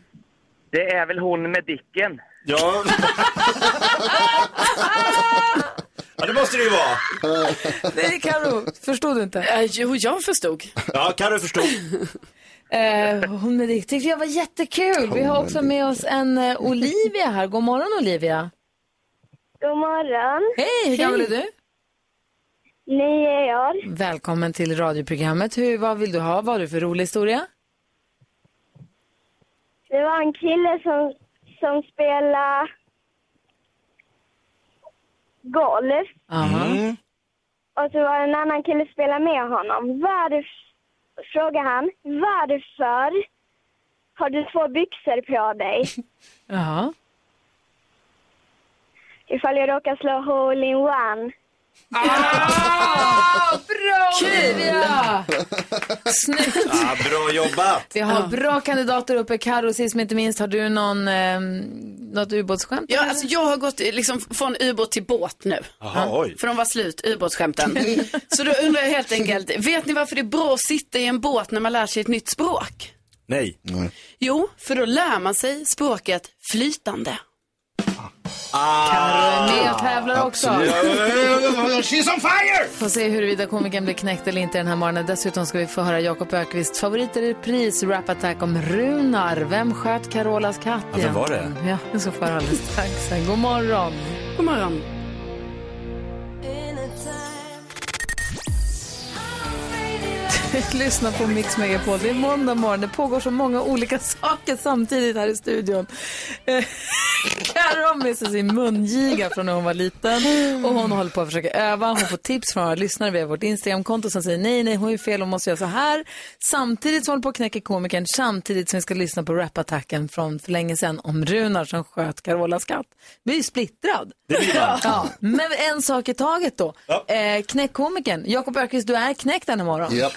Det 0.71 0.95
är 0.95 1.07
väl 1.07 1.19
hon 1.19 1.43
med 1.51 1.65
Dicken. 1.65 2.21
Ja. 2.45 2.85
ja, 6.17 6.27
det 6.27 6.33
måste 6.33 6.57
det 6.57 6.63
ju 6.63 6.71
vara. 6.71 6.97
Nej, 7.95 8.21
Karo, 8.21 8.67
förstod 8.85 9.17
du 9.17 9.23
inte? 9.23 9.41
Eh, 9.41 9.63
jo, 9.63 9.97
jag 9.97 10.23
förstod. 10.23 10.63
Ja, 10.93 11.13
Carro 11.17 11.39
förstod. 11.39 11.65
Eh, 12.71 13.31
hon 13.31 13.57
med 13.57 13.69
det 13.69 13.83
tyckte 13.83 14.09
jag 14.09 14.17
var 14.17 14.27
jättekul. 14.27 15.11
Vi 15.15 15.23
har 15.23 15.43
också 15.43 15.63
med 15.63 15.87
oss 15.87 16.05
en 16.05 16.39
eh, 16.39 16.61
Olivia 16.61 17.27
här. 17.27 17.47
God 17.47 17.63
morgon 17.63 17.99
Olivia. 18.01 18.51
God 19.61 19.79
morgon. 19.79 20.55
Hej, 20.57 20.91
hur 20.91 20.97
gammal 20.97 21.21
är 21.21 21.27
du? 21.29 21.43
Nio 22.91 23.57
år. 23.57 23.97
Välkommen 23.97 24.53
till 24.53 24.77
radioprogrammet. 24.77 25.59
Hur, 25.59 25.79
vad 25.79 25.99
vill 25.99 26.13
du 26.13 26.21
ha? 26.21 26.35
Vad 26.41 26.55
har 26.55 26.59
du 26.59 26.69
för 26.69 26.81
rolig 26.81 27.03
historia? 27.03 27.47
Det 29.89 30.03
var 30.03 30.21
en 30.21 30.33
kille 30.33 30.81
som, 30.83 31.15
som 31.61 31.83
spelade 31.83 32.69
golf. 35.43 36.09
Aha. 36.29 36.67
Mm. 36.67 36.97
Och 37.75 37.93
så 37.93 37.99
var 37.99 38.19
det 38.19 38.25
en 38.25 38.35
annan 38.35 38.63
kille 38.63 38.85
som 38.85 38.93
spelade 38.93 39.25
med 39.25 39.49
honom. 39.49 40.01
Varför, 40.01 40.47
frågade 41.33 41.69
han, 41.69 41.91
varför 42.03 43.25
har 44.15 44.31
du 44.31 44.45
två 44.53 44.69
byxor 44.69 45.21
på 45.21 45.59
dig? 45.59 45.85
Jaha. 46.47 46.93
Ifall 49.27 49.57
jag 49.57 49.69
råkar 49.69 49.97
slå 49.97 50.21
hole 50.21 50.67
in 50.67 50.77
one. 50.77 51.33
Ah, 51.93 53.59
bra 53.69 54.11
Olivia! 54.23 55.25
Snyggt. 56.07 56.57
Ja, 56.67 56.97
bra 57.05 57.33
jobbat. 57.33 57.87
Vi 57.95 58.01
har 58.01 58.27
bra 58.29 58.61
kandidater 58.61 59.17
uppe. 59.17 59.39
Karo, 59.39 59.73
sist 59.73 59.95
men 59.95 60.03
inte 60.03 60.15
minst, 60.15 60.39
har 60.39 60.47
du 60.49 60.69
någon, 60.69 61.09
eh, 61.09 61.41
något 62.15 62.33
ubåtsskämt? 62.33 62.85
Ja, 62.89 63.09
alltså 63.09 63.27
jag 63.27 63.45
har 63.45 63.57
gått 63.57 63.79
liksom 63.79 64.21
från 64.21 64.57
ubåt 64.61 64.93
till 64.93 65.05
båt 65.05 65.45
nu. 65.45 65.59
Jaha, 65.81 66.09
oj. 66.21 66.37
För 66.41 66.47
de 66.47 66.57
var 66.57 66.65
slut, 66.65 67.01
ubåtsskämten. 67.05 67.79
Så 68.29 68.45
då 68.45 68.53
undrar 68.53 68.83
jag 68.83 68.89
helt 68.91 69.13
enkelt, 69.13 69.51
vet 69.67 69.87
ni 69.87 69.93
varför 69.93 70.15
det 70.17 70.23
är 70.23 70.25
bra 70.25 70.55
att 70.55 70.61
sitta 70.67 70.99
i 70.99 71.07
en 71.07 71.21
båt 71.21 71.51
när 71.51 71.61
man 71.61 71.73
lär 71.73 71.87
sig 71.87 72.01
ett 72.01 72.09
nytt 72.09 72.29
språk? 72.29 72.95
Nej. 73.27 73.59
Jo, 74.19 74.49
för 74.59 74.75
då 74.77 74.85
lär 74.85 75.21
man 75.21 75.35
sig 75.35 75.67
språket 75.67 76.31
flytande. 76.53 77.19
Carro 78.53 79.23
är 79.23 79.63
med 79.63 79.73
och 79.73 79.79
tävlar 79.79 80.27
också. 80.27 80.49
She's 80.49 82.15
on 82.15 82.21
fire! 82.21 82.69
Får 82.73 82.89
se 82.89 83.09
huruvida 83.09 83.47
komikern 83.47 83.85
blir 83.85 83.95
knäckt 83.95 84.29
eller 84.29 84.41
inte 84.41 84.59
den 84.59 84.67
här 84.67 84.77
morgonen. 84.77 85.07
Dessutom 85.07 85.47
ska 85.47 85.59
vi 85.59 85.67
få 85.67 85.81
höra 85.83 86.01
Jakob 86.01 86.35
Ökvists 86.35 86.81
favoriter 86.81 87.23
i 87.23 87.31
repris, 87.31 87.83
Rap 87.83 88.09
Attack 88.09 88.43
om 88.43 88.63
Runar. 88.63 89.37
Vem 89.37 89.75
sköt 89.75 90.11
Carolas 90.13 90.59
katt 90.59 90.85
Ja, 90.93 90.99
vem 90.99 91.15
var 91.15 91.29
det? 91.29 91.53
Ja, 91.69 91.79
det 91.93 92.01
ska 92.01 92.11
få 92.11 92.25
höra 92.25 92.37
alldeles 92.37 92.73
strax. 92.73 93.27
God 93.27 93.39
morgon. 93.39 93.93
God 94.37 94.47
morgon. 94.47 95.00
Lyssna 100.75 101.13
på 101.13 101.27
Mix 101.27 101.59
Megapol. 101.59 101.99
Det 101.99 102.11
är 102.11 102.15
måndag 102.15 102.55
morgon. 102.55 102.81
Det 102.81 102.89
pågår 102.89 103.21
så 103.21 103.31
många 103.31 103.63
olika 103.63 103.99
saker 104.21 104.57
samtidigt 104.57 105.17
här 105.17 105.29
i 105.29 105.37
studion. 105.37 105.87
Eh, 106.45 106.65
Carro 107.55 107.87
har 107.87 107.95
med 107.95 108.17
sig 108.19 108.31
sin 108.31 108.55
mungiga 108.55 109.31
från 109.31 109.47
när 109.47 109.53
hon 109.53 109.65
var 109.65 109.75
liten 109.75 110.23
och 110.65 110.75
hon 110.75 110.93
håller 110.93 111.11
på 111.11 111.21
att 111.21 111.29
försöka 111.29 111.51
öva. 111.51 111.87
Hon 111.87 111.97
får 111.97 112.17
tips 112.17 112.53
från 112.53 112.65
våra 112.65 112.75
lyssnare 112.75 113.11
via 113.11 113.27
vårt 113.27 113.43
Instagramkonto 113.43 114.11
som 114.11 114.23
säger 114.23 114.39
nej, 114.39 114.63
nej, 114.63 114.77
hon 114.77 114.93
är 114.93 114.99
fel, 114.99 115.21
hon 115.21 115.31
måste 115.31 115.51
göra 115.51 115.57
så 115.59 115.65
här. 115.65 116.05
Samtidigt 116.39 117.05
som 117.05 117.13
hon 117.13 117.17
håller 117.17 117.23
på 117.23 117.29
att 117.29 117.37
knäcka 117.37 117.61
komikern, 117.61 118.07
samtidigt 118.17 118.69
som 118.71 118.77
vi 118.77 118.83
ska 118.83 118.95
lyssna 118.95 119.23
på 119.23 119.35
rapattacken 119.35 120.09
från 120.09 120.39
för 120.39 120.53
länge 120.53 120.77
sedan 120.77 121.01
om 121.05 121.25
Runar 121.25 121.65
som 121.65 121.85
sköt 121.85 122.23
Carolas 122.23 122.65
katt. 122.65 122.87
Vi 123.25 123.39
är 123.39 123.43
splittrad. 123.43 124.13
Ja, 124.55 125.09
men 125.21 125.49
en 125.73 125.83
sak 125.83 126.09
i 126.09 126.15
taget 126.15 126.59
då. 126.59 126.75
Eh, 127.09 127.43
knäckkomikern, 127.43 128.25
Jakob 128.27 128.57
Öqvist, 128.57 128.87
du 128.87 128.97
är 128.97 129.15
knäckt 129.15 129.47
den 129.47 129.61
här 129.61 129.67
morgon. 129.67 129.97
Japp. 129.97 130.13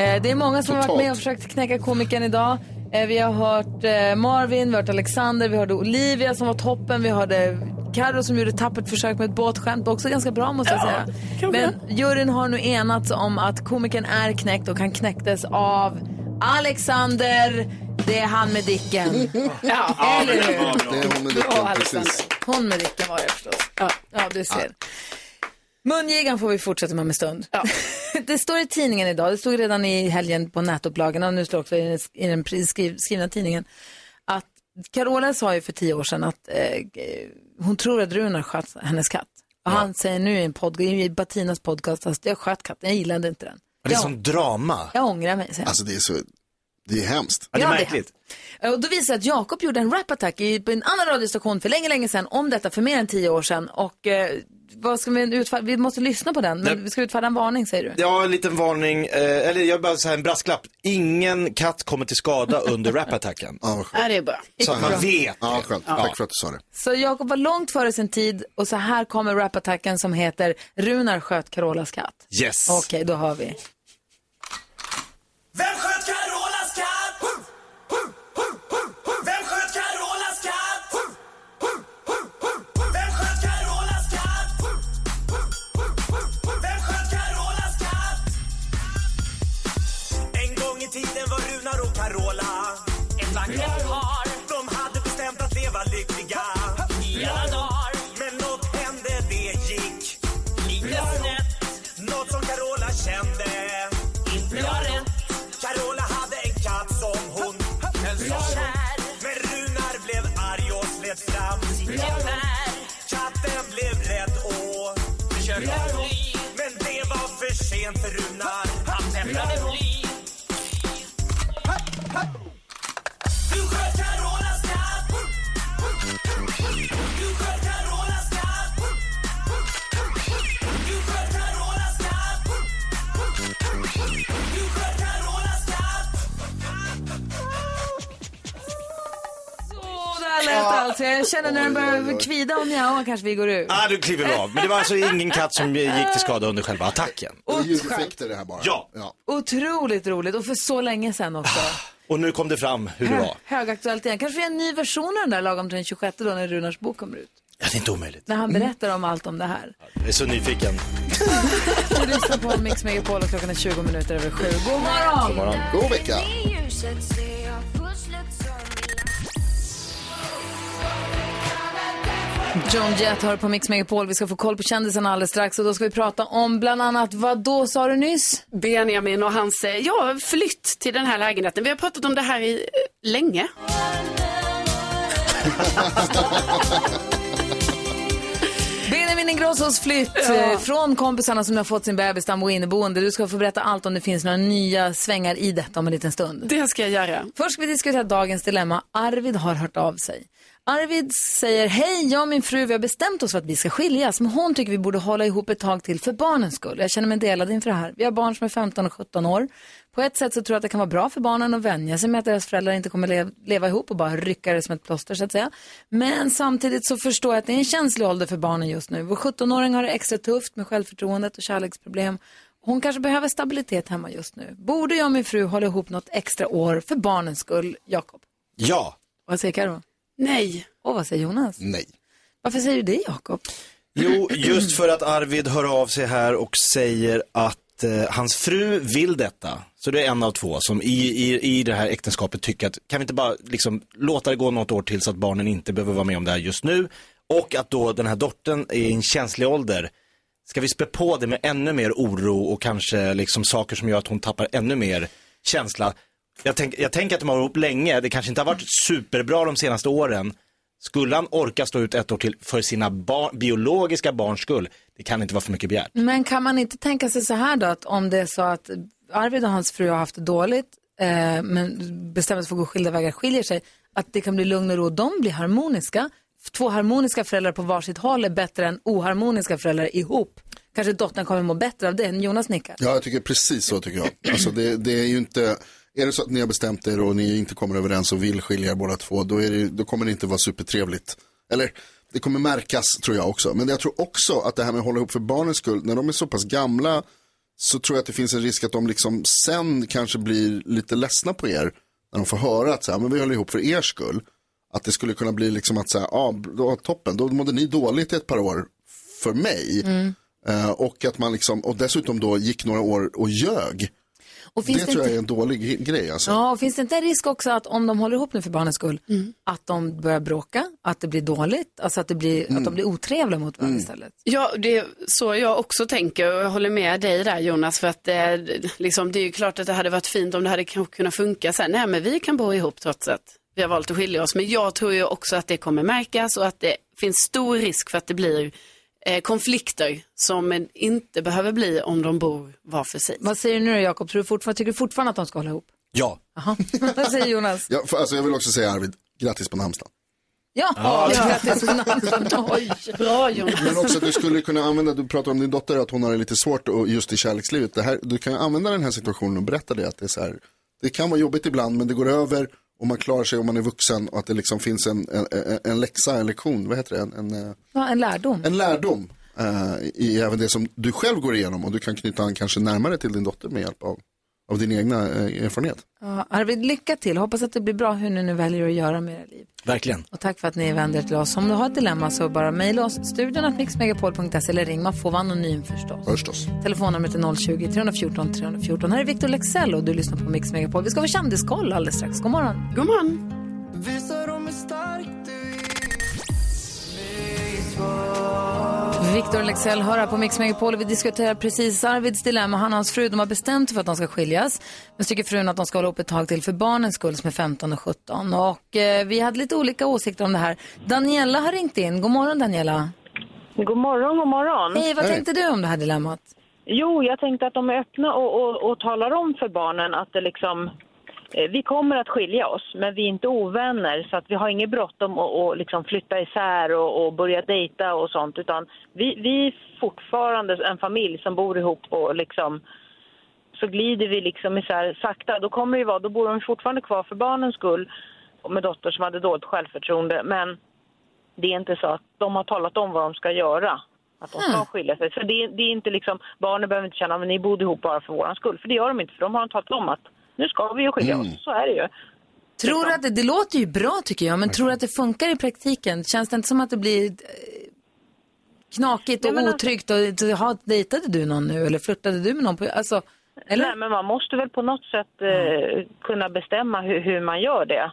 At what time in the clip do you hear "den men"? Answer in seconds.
56.40-56.66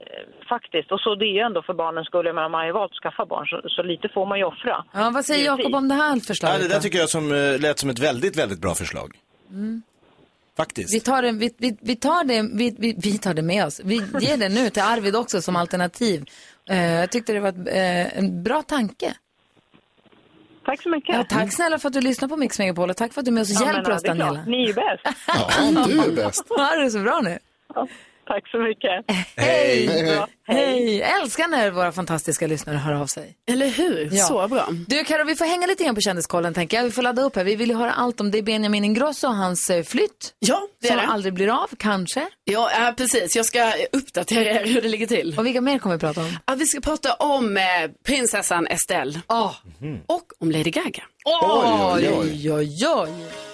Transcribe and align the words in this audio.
Eh, 0.00 0.46
Faktiskt. 0.48 0.92
Och 0.92 1.00
så 1.00 1.14
det 1.14 1.24
är 1.24 1.34
ju 1.34 1.40
ändå 1.40 1.62
för 1.62 1.74
barnens 1.74 2.06
skull. 2.06 2.26
Jag 2.26 2.34
menar, 2.34 2.48
man 2.48 2.58
har 2.58 2.66
ju 2.66 2.72
valt 2.72 2.92
att 2.92 2.98
skaffa 3.02 3.26
barn, 3.26 3.46
så, 3.46 3.62
så 3.68 3.82
lite 3.82 4.08
får 4.08 4.26
man 4.26 4.38
ju 4.38 4.44
offra. 4.44 4.84
Ja, 4.92 5.10
vad 5.14 5.24
säger 5.24 5.44
Jakob 5.46 5.74
om 5.74 5.88
det 5.88 5.94
här 5.94 6.20
förslaget? 6.20 6.56
Ja, 6.62 6.68
det 6.68 6.74
där 6.74 6.80
tycker 6.80 6.98
jag 6.98 7.08
som, 7.08 7.32
eh, 7.32 7.60
lät 7.60 7.78
som 7.78 7.90
ett 7.90 7.98
väldigt, 7.98 8.38
väldigt 8.38 8.60
bra 8.60 8.74
förslag. 8.74 9.16
Mm. 9.50 9.82
Faktiskt. 10.60 10.94
Vi 10.94 11.00
tar 11.00 11.22
det, 11.22 11.32
vi, 11.32 11.54
vi, 11.58 11.76
vi, 11.80 11.96
tar 11.96 12.24
det, 12.24 12.42
vi, 12.42 12.76
vi, 12.78 12.94
vi 12.98 13.18
tar 13.18 13.34
det 13.34 13.42
med 13.42 13.66
oss. 13.66 13.80
Vi 13.84 13.94
ger 14.20 14.36
det 14.36 14.48
nu 14.48 14.70
till 14.70 14.82
Arvid 14.82 15.16
också 15.16 15.42
som 15.42 15.56
alternativ. 15.56 16.24
Eh, 16.70 16.92
jag 16.92 17.10
tyckte 17.10 17.32
det 17.32 17.40
var 17.40 17.48
ett, 17.48 17.68
eh, 17.68 18.18
en 18.18 18.42
bra 18.42 18.62
tanke. 18.62 19.14
Tack 20.64 20.82
så 20.82 20.88
mycket. 20.88 21.16
Ja, 21.16 21.24
tack 21.28 21.52
snälla 21.52 21.78
för 21.78 21.88
att 21.88 21.92
du 21.92 22.00
lyssnar 22.00 22.28
på 22.28 22.36
Mix 22.36 22.58
Megapol 22.58 22.90
och 22.90 22.96
tack 22.96 23.12
för 23.12 23.20
att 23.20 23.24
du 23.24 23.30
är 23.30 23.34
med 23.34 23.42
oss 23.42 23.60
och 23.60 23.66
Ja, 23.66 23.72
hjälper 23.72 23.88
men, 23.88 23.96
oss 23.96 24.02
det 24.02 24.08
är 24.08 24.14
klart. 24.14 24.28
Daniela. 24.28 24.46
Ni 24.46 24.62
är 24.62 24.66
ju 24.66 24.72
bäst. 24.72 25.18
Ja, 25.26 25.84
du 25.86 26.00
är 26.00 26.16
bäst. 26.16 26.44
Ha 26.56 26.74
det 26.76 26.90
så 26.90 26.98
bra 26.98 27.20
nu. 27.20 27.38
Tack 28.30 28.48
så 28.48 28.58
mycket. 28.58 29.04
Hej! 29.36 30.04
Bra. 30.16 30.28
Hej! 30.46 31.02
Älskar 31.02 31.48
när 31.48 31.70
våra 31.70 31.92
fantastiska 31.92 32.46
lyssnare 32.46 32.76
hör 32.76 32.92
av 32.92 33.06
sig. 33.06 33.36
Eller 33.50 33.68
hur? 33.68 34.08
Ja. 34.12 34.24
Så 34.24 34.48
bra. 34.48 34.68
Du 34.88 35.04
Karo, 35.04 35.24
vi 35.24 35.36
får 35.36 35.44
hänga 35.44 35.66
lite 35.66 35.84
grann 35.84 35.94
på 35.94 36.00
Kändiskollen 36.00 36.54
tänker 36.54 36.76
jag. 36.76 36.84
Vi 36.84 36.90
får 36.90 37.02
ladda 37.02 37.22
upp 37.22 37.36
här. 37.36 37.44
Vi 37.44 37.56
vill 37.56 37.68
ju 37.70 37.76
höra 37.76 37.92
allt 37.92 38.20
om 38.20 38.30
det 38.30 38.42
Benjamin 38.42 38.84
Ingrosso 38.84 39.26
och 39.28 39.34
hans 39.34 39.70
eh, 39.70 39.82
flytt. 39.82 40.34
Ja, 40.38 40.68
det 40.80 40.86
är 40.88 40.92
som 40.92 41.00
det. 41.00 41.12
aldrig 41.12 41.34
blir 41.34 41.62
av, 41.62 41.68
kanske. 41.78 42.28
Ja, 42.44 42.70
ja, 42.80 42.94
precis. 42.96 43.36
Jag 43.36 43.46
ska 43.46 43.72
uppdatera 43.92 44.60
er 44.60 44.66
hur 44.66 44.80
det 44.82 44.88
ligger 44.88 45.06
till. 45.06 45.34
Och 45.38 45.46
vilka 45.46 45.60
mer 45.60 45.78
kommer 45.78 45.94
vi 45.96 46.00
prata 46.00 46.20
om? 46.20 46.36
Ja, 46.46 46.54
vi 46.54 46.66
ska 46.66 46.80
prata 46.80 47.14
om 47.14 47.56
eh, 47.56 47.62
prinsessan 48.06 48.66
Estelle 48.66 49.20
Åh, 49.28 49.54
och 50.06 50.32
om 50.40 50.50
Lady 50.50 50.70
Gaga. 50.70 51.02
oj, 51.24 52.08
oj, 52.08 52.10
oj, 52.18 52.52
oj, 52.52 52.86
oj. 52.86 53.49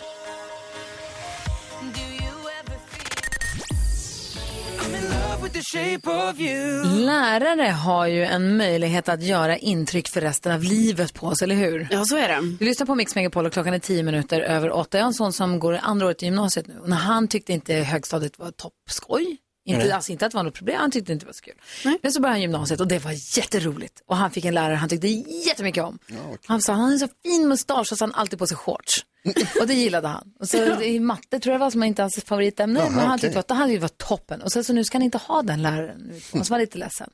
Lärare 6.84 7.70
har 7.70 8.06
ju 8.06 8.24
en 8.24 8.56
möjlighet 8.56 9.08
att 9.08 9.22
göra 9.22 9.56
intryck 9.56 10.08
för 10.08 10.20
resten 10.20 10.52
av 10.52 10.62
livet 10.62 11.14
på 11.14 11.26
oss, 11.26 11.42
eller 11.42 11.54
hur? 11.54 11.88
Ja, 11.90 12.04
så 12.04 12.16
är 12.16 12.28
det. 12.28 12.56
Du 12.58 12.64
lyssnar 12.64 12.86
på 12.86 12.94
Mix 12.94 13.14
Megapol 13.14 13.46
och 13.46 13.52
klockan 13.52 13.74
är 13.74 13.78
tio 13.78 14.02
minuter 14.02 14.40
över 14.40 14.70
åtta. 14.70 14.98
Jag 14.98 15.04
har 15.04 15.08
en 15.08 15.14
sån 15.14 15.32
som 15.32 15.58
går 15.58 15.78
andra 15.82 16.06
året 16.06 16.22
i 16.22 16.26
gymnasiet 16.26 16.66
nu. 16.66 16.78
Och 16.78 16.88
när 16.88 16.96
han 16.96 17.28
tyckte 17.28 17.52
inte 17.52 17.74
högstadiet 17.74 18.38
var 18.38 18.50
toppskoj, 18.50 19.36
Inte, 19.66 19.94
alltså, 19.94 20.12
inte 20.12 20.26
att 20.26 20.32
det 20.32 20.36
var 20.36 20.42
något 20.44 20.54
problem, 20.54 20.80
han 20.80 20.90
tyckte 20.90 21.12
inte 21.12 21.24
det 21.24 21.28
var 21.28 21.32
så 21.32 21.42
kul. 21.42 21.98
Men 22.02 22.12
så 22.12 22.20
började 22.20 22.34
han 22.34 22.40
gymnasiet 22.40 22.80
och 22.80 22.88
det 22.88 22.98
var 22.98 23.38
jätteroligt. 23.38 24.02
Och 24.06 24.16
han 24.16 24.30
fick 24.30 24.44
en 24.44 24.54
lärare 24.54 24.74
han 24.74 24.88
tyckte 24.88 25.08
jättemycket 25.08 25.84
om. 25.84 25.98
Han 26.46 26.62
sa, 26.62 26.72
han 26.72 26.82
har 26.84 26.92
en 26.92 26.98
så 26.98 27.08
fin 27.22 27.48
mustasch 27.48 27.92
och 27.92 27.98
så 27.98 28.04
han 28.04 28.14
alltid 28.14 28.38
på 28.38 28.46
sig 28.46 28.56
shorts. 28.56 29.04
och 29.60 29.66
det 29.66 29.74
gillade 29.74 30.08
han. 30.08 30.32
Och 30.40 30.48
så 30.48 30.82
i 30.82 31.00
matte 31.00 31.40
tror 31.40 31.52
jag 31.52 31.60
var 31.60 31.70
som 31.70 31.82
inte 31.82 32.02
hans 32.02 32.24
favoritämne, 32.24 32.80
Jaha, 32.80 32.90
men 32.90 32.98
han 32.98 33.10
okej. 33.10 33.20
tyckte 33.20 33.38
att 33.38 33.68
det 33.68 33.78
var 33.78 33.88
toppen. 33.88 34.42
Och 34.42 34.52
sen 34.52 34.64
så 34.64 34.72
nu 34.72 34.84
ska 34.84 34.98
han 34.98 35.02
inte 35.02 35.18
ha 35.18 35.42
den 35.42 35.62
läraren. 35.62 36.20
Så 36.30 36.38
var 36.38 36.44
han 36.50 36.60
lite 36.60 36.78
ledsen. 36.78 37.10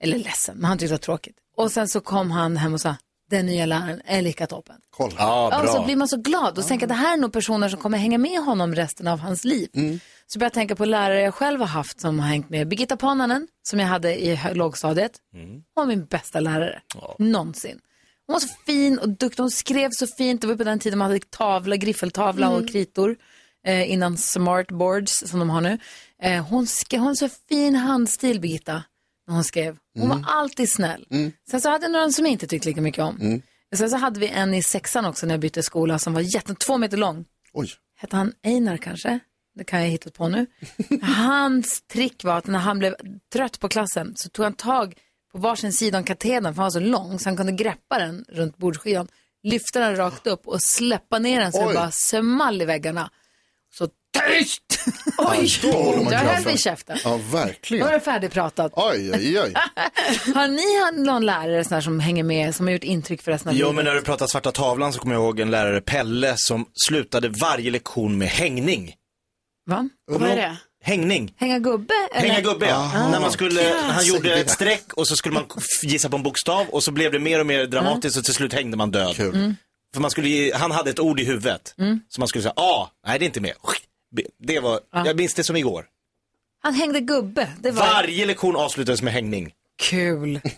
Eller 0.00 0.18
ledsen, 0.18 0.56
men 0.56 0.64
han 0.64 0.78
tyckte 0.78 0.88
det 0.88 0.94
var 0.94 0.98
tråkigt. 0.98 1.36
Och 1.56 1.72
sen 1.72 1.88
så 1.88 2.00
kom 2.00 2.30
han 2.30 2.56
hem 2.56 2.74
och 2.74 2.80
sa, 2.80 2.96
den 3.36 3.46
nya 3.46 3.66
läraren 3.66 4.00
är 4.04 4.22
lika 4.22 4.46
toppen. 4.46 4.76
Kolla. 4.90 5.14
Ja, 5.18 5.62
och 5.62 5.68
så 5.68 5.84
blir 5.84 5.96
man 5.96 6.08
så 6.08 6.16
glad 6.16 6.58
och 6.58 6.66
tänker 6.66 6.86
att 6.86 6.88
det 6.88 6.94
här 6.94 7.12
är 7.12 7.16
nog 7.20 7.32
personer 7.32 7.68
som 7.68 7.80
kommer 7.80 7.98
hänga 7.98 8.18
med 8.18 8.40
honom 8.40 8.74
resten 8.74 9.06
av 9.08 9.18
hans 9.18 9.44
liv. 9.44 9.68
Så 10.26 10.38
börjar 10.38 10.46
jag 10.46 10.52
tänka 10.52 10.76
på 10.76 10.84
lärare 10.84 11.20
jag 11.20 11.34
själv 11.34 11.60
har 11.60 11.66
haft 11.66 12.00
som 12.00 12.18
har 12.20 12.28
hängt 12.28 12.50
med. 12.50 12.68
Birgitta 12.68 12.96
Pananen, 12.96 13.48
som 13.62 13.78
jag 13.80 13.86
hade 13.86 14.24
i 14.24 14.38
lågstadiet. 14.54 15.12
Hon 15.32 15.62
var 15.74 15.86
min 15.86 16.04
bästa 16.04 16.40
lärare, 16.40 16.80
någonsin. 17.18 17.78
Hon 18.26 18.32
var 18.34 18.40
så 18.40 18.48
fin 18.66 18.98
och 18.98 19.08
duktig, 19.08 19.42
hon 19.42 19.50
skrev 19.50 19.90
så 19.92 20.06
fint. 20.18 20.40
Det 20.40 20.46
var 20.46 20.56
på 20.56 20.64
den 20.64 20.78
tiden 20.78 20.98
man 20.98 21.10
hade 21.10 21.20
tavla, 21.30 21.76
griffeltavla 21.76 22.46
Mm. 22.46 22.58
och 22.62 22.68
kritor. 22.68 23.16
Eh, 23.66 23.92
innan 23.92 24.16
smartboards 24.16 25.22
som 25.26 25.38
de 25.38 25.50
har 25.50 25.60
nu. 25.60 25.78
Eh, 26.22 26.46
hon 26.46 26.66
skrev, 26.66 27.00
hon 27.00 27.06
har 27.08 27.14
så 27.14 27.28
fin 27.48 27.74
handstil, 27.76 28.40
Birgitta, 28.40 28.82
när 29.26 29.34
hon 29.34 29.44
skrev. 29.44 29.76
Hon 29.94 30.04
Mm. 30.10 30.22
var 30.22 30.30
alltid 30.32 30.72
snäll. 30.72 31.06
Sen 31.50 31.60
så 31.60 31.68
hade 31.70 31.84
jag 31.84 31.92
några 31.92 32.10
som 32.10 32.24
jag 32.24 32.32
inte 32.32 32.46
tyckte 32.46 32.68
lika 32.68 32.80
mycket 32.80 33.04
om. 33.04 33.20
Mm. 33.20 33.42
Sen 33.76 33.90
så 33.90 33.96
hade 33.96 34.20
vi 34.20 34.28
en 34.28 34.54
i 34.54 34.62
sexan 34.62 35.04
också 35.04 35.26
när 35.26 35.34
jag 35.34 35.40
bytte 35.40 35.62
skola 35.62 35.98
som 35.98 36.12
var 36.14 36.20
jätte, 36.20 36.54
två 36.54 36.78
meter 36.78 36.96
lång. 36.96 37.24
Oj. 37.52 37.70
Hette 37.96 38.16
han 38.16 38.32
Einar 38.42 38.76
kanske? 38.76 39.18
Det 39.54 39.64
kan 39.64 39.80
jag 39.82 39.88
hitta 39.88 40.10
på 40.10 40.28
nu. 40.28 40.46
Hans 41.02 41.82
trick 41.92 42.24
var 42.24 42.38
att 42.38 42.46
när 42.46 42.58
han 42.58 42.78
blev 42.78 42.94
trött 43.32 43.60
på 43.60 43.68
klassen 43.68 44.12
så 44.16 44.28
tog 44.28 44.44
han 44.44 44.52
tag 44.54 44.94
på 45.32 45.38
varsin 45.38 45.72
sida 45.72 45.98
om 45.98 46.04
katedern 46.04 46.54
för 46.54 46.62
han 46.62 46.66
var 46.66 46.70
så 46.70 46.80
lång 46.80 47.18
så 47.18 47.28
han 47.28 47.36
kunde 47.36 47.52
greppa 47.52 47.98
den 47.98 48.24
runt 48.28 48.56
bordsskivan, 48.56 49.08
lyfta 49.42 49.80
den 49.80 49.96
rakt 49.96 50.26
upp 50.26 50.48
och 50.48 50.62
släppa 50.62 51.18
ner 51.18 51.40
den 51.40 51.52
så 51.52 51.58
den 51.58 51.68
Oj. 51.68 51.74
bara 51.74 51.90
small 51.90 52.62
i 52.62 52.64
väggarna. 52.64 53.10
Så 53.78 53.88
tyst! 54.28 54.62
Oj, 55.18 55.50
då 55.62 55.72
håller 55.72 56.04
man 56.04 56.12
höll 56.12 56.22
klaffen. 56.22 56.44
mig 56.44 56.54
i 56.54 56.58
käften. 56.58 56.98
Ja, 57.04 57.10
Då 57.10 57.16
verkligen. 57.36 57.86
var 57.86 57.92
det 57.92 58.00
färdigpratat. 58.00 58.72
Oj, 58.76 59.10
oj, 59.14 59.40
oj. 59.40 59.52
Har 60.34 60.48
ni 60.48 61.02
någon 61.04 61.26
lärare 61.26 61.64
sån 61.64 61.74
här 61.74 61.80
som 61.80 62.00
hänger 62.00 62.24
med, 62.24 62.54
som 62.54 62.66
har 62.66 62.72
gjort 62.72 62.84
intryck 62.84 63.22
för 63.22 63.32
resten 63.32 63.48
av 63.48 63.54
Jo, 63.56 63.66
livet? 63.66 63.74
men 63.76 63.84
när 63.84 63.94
du 63.94 64.02
pratar 64.02 64.26
svarta 64.26 64.52
tavlan 64.52 64.92
så 64.92 64.98
kommer 64.98 65.14
jag 65.14 65.22
ihåg 65.24 65.40
en 65.40 65.50
lärare, 65.50 65.80
Pelle, 65.80 66.34
som 66.36 66.66
slutade 66.86 67.28
varje 67.28 67.70
lektion 67.70 68.18
med 68.18 68.28
hängning. 68.28 68.94
Va? 69.70 69.88
Vad 70.10 70.22
är 70.30 70.36
det? 70.36 70.56
Hängning. 70.84 71.34
Hänga 71.36 71.58
gubbe? 71.58 71.94
Eller? 72.14 72.28
Hänga 72.28 72.40
gubbe, 72.40 72.66
ja. 72.66 72.92
Ah. 72.94 73.08
När 73.10 73.20
man 73.20 73.32
skulle, 73.32 73.62
han 73.82 73.94
Yes. 74.04 74.08
gjorde 74.14 74.34
ett 74.40 74.50
streck 74.50 74.92
och 74.92 75.08
så 75.08 75.16
skulle 75.16 75.34
man 75.34 75.44
gissa 75.82 76.08
på 76.08 76.16
en 76.16 76.22
bokstav 76.22 76.66
och 76.68 76.82
så 76.84 76.90
blev 76.92 77.12
det 77.12 77.18
mer 77.18 77.40
och 77.40 77.46
mer 77.46 77.66
dramatiskt 77.66 78.18
och 78.18 78.24
till 78.24 78.34
slut 78.34 78.52
hängde 78.52 78.76
man 78.76 78.90
död. 78.90 79.20
Mm. 79.20 79.56
För 79.94 80.00
man 80.00 80.10
skulle, 80.10 80.28
ge- 80.28 80.52
han 80.54 80.70
hade 80.70 80.90
ett 80.90 81.00
ord 81.00 81.20
i 81.20 81.24
huvudet. 81.24 81.74
Mm. 81.78 82.00
Så 82.08 82.20
man 82.20 82.28
skulle 82.28 82.42
säga 82.42 82.52
A, 82.56 82.90
nej 83.06 83.18
det 83.18 83.24
är 83.24 83.26
inte 83.26 83.40
med. 83.40 83.52
Det 84.38 84.60
var, 84.60 84.80
jag 84.92 85.16
minns 85.16 85.34
det 85.34 85.44
som 85.44 85.56
igår. 85.56 85.86
Han 86.62 86.74
hängde 86.74 87.00
gubbe. 87.00 87.48
Det 87.60 87.70
var 87.70 87.86
Varje 87.86 88.26
lektion 88.26 88.56
avslutades 88.56 89.02
med 89.02 89.12
hängning. 89.12 89.52
kul. 89.82 90.40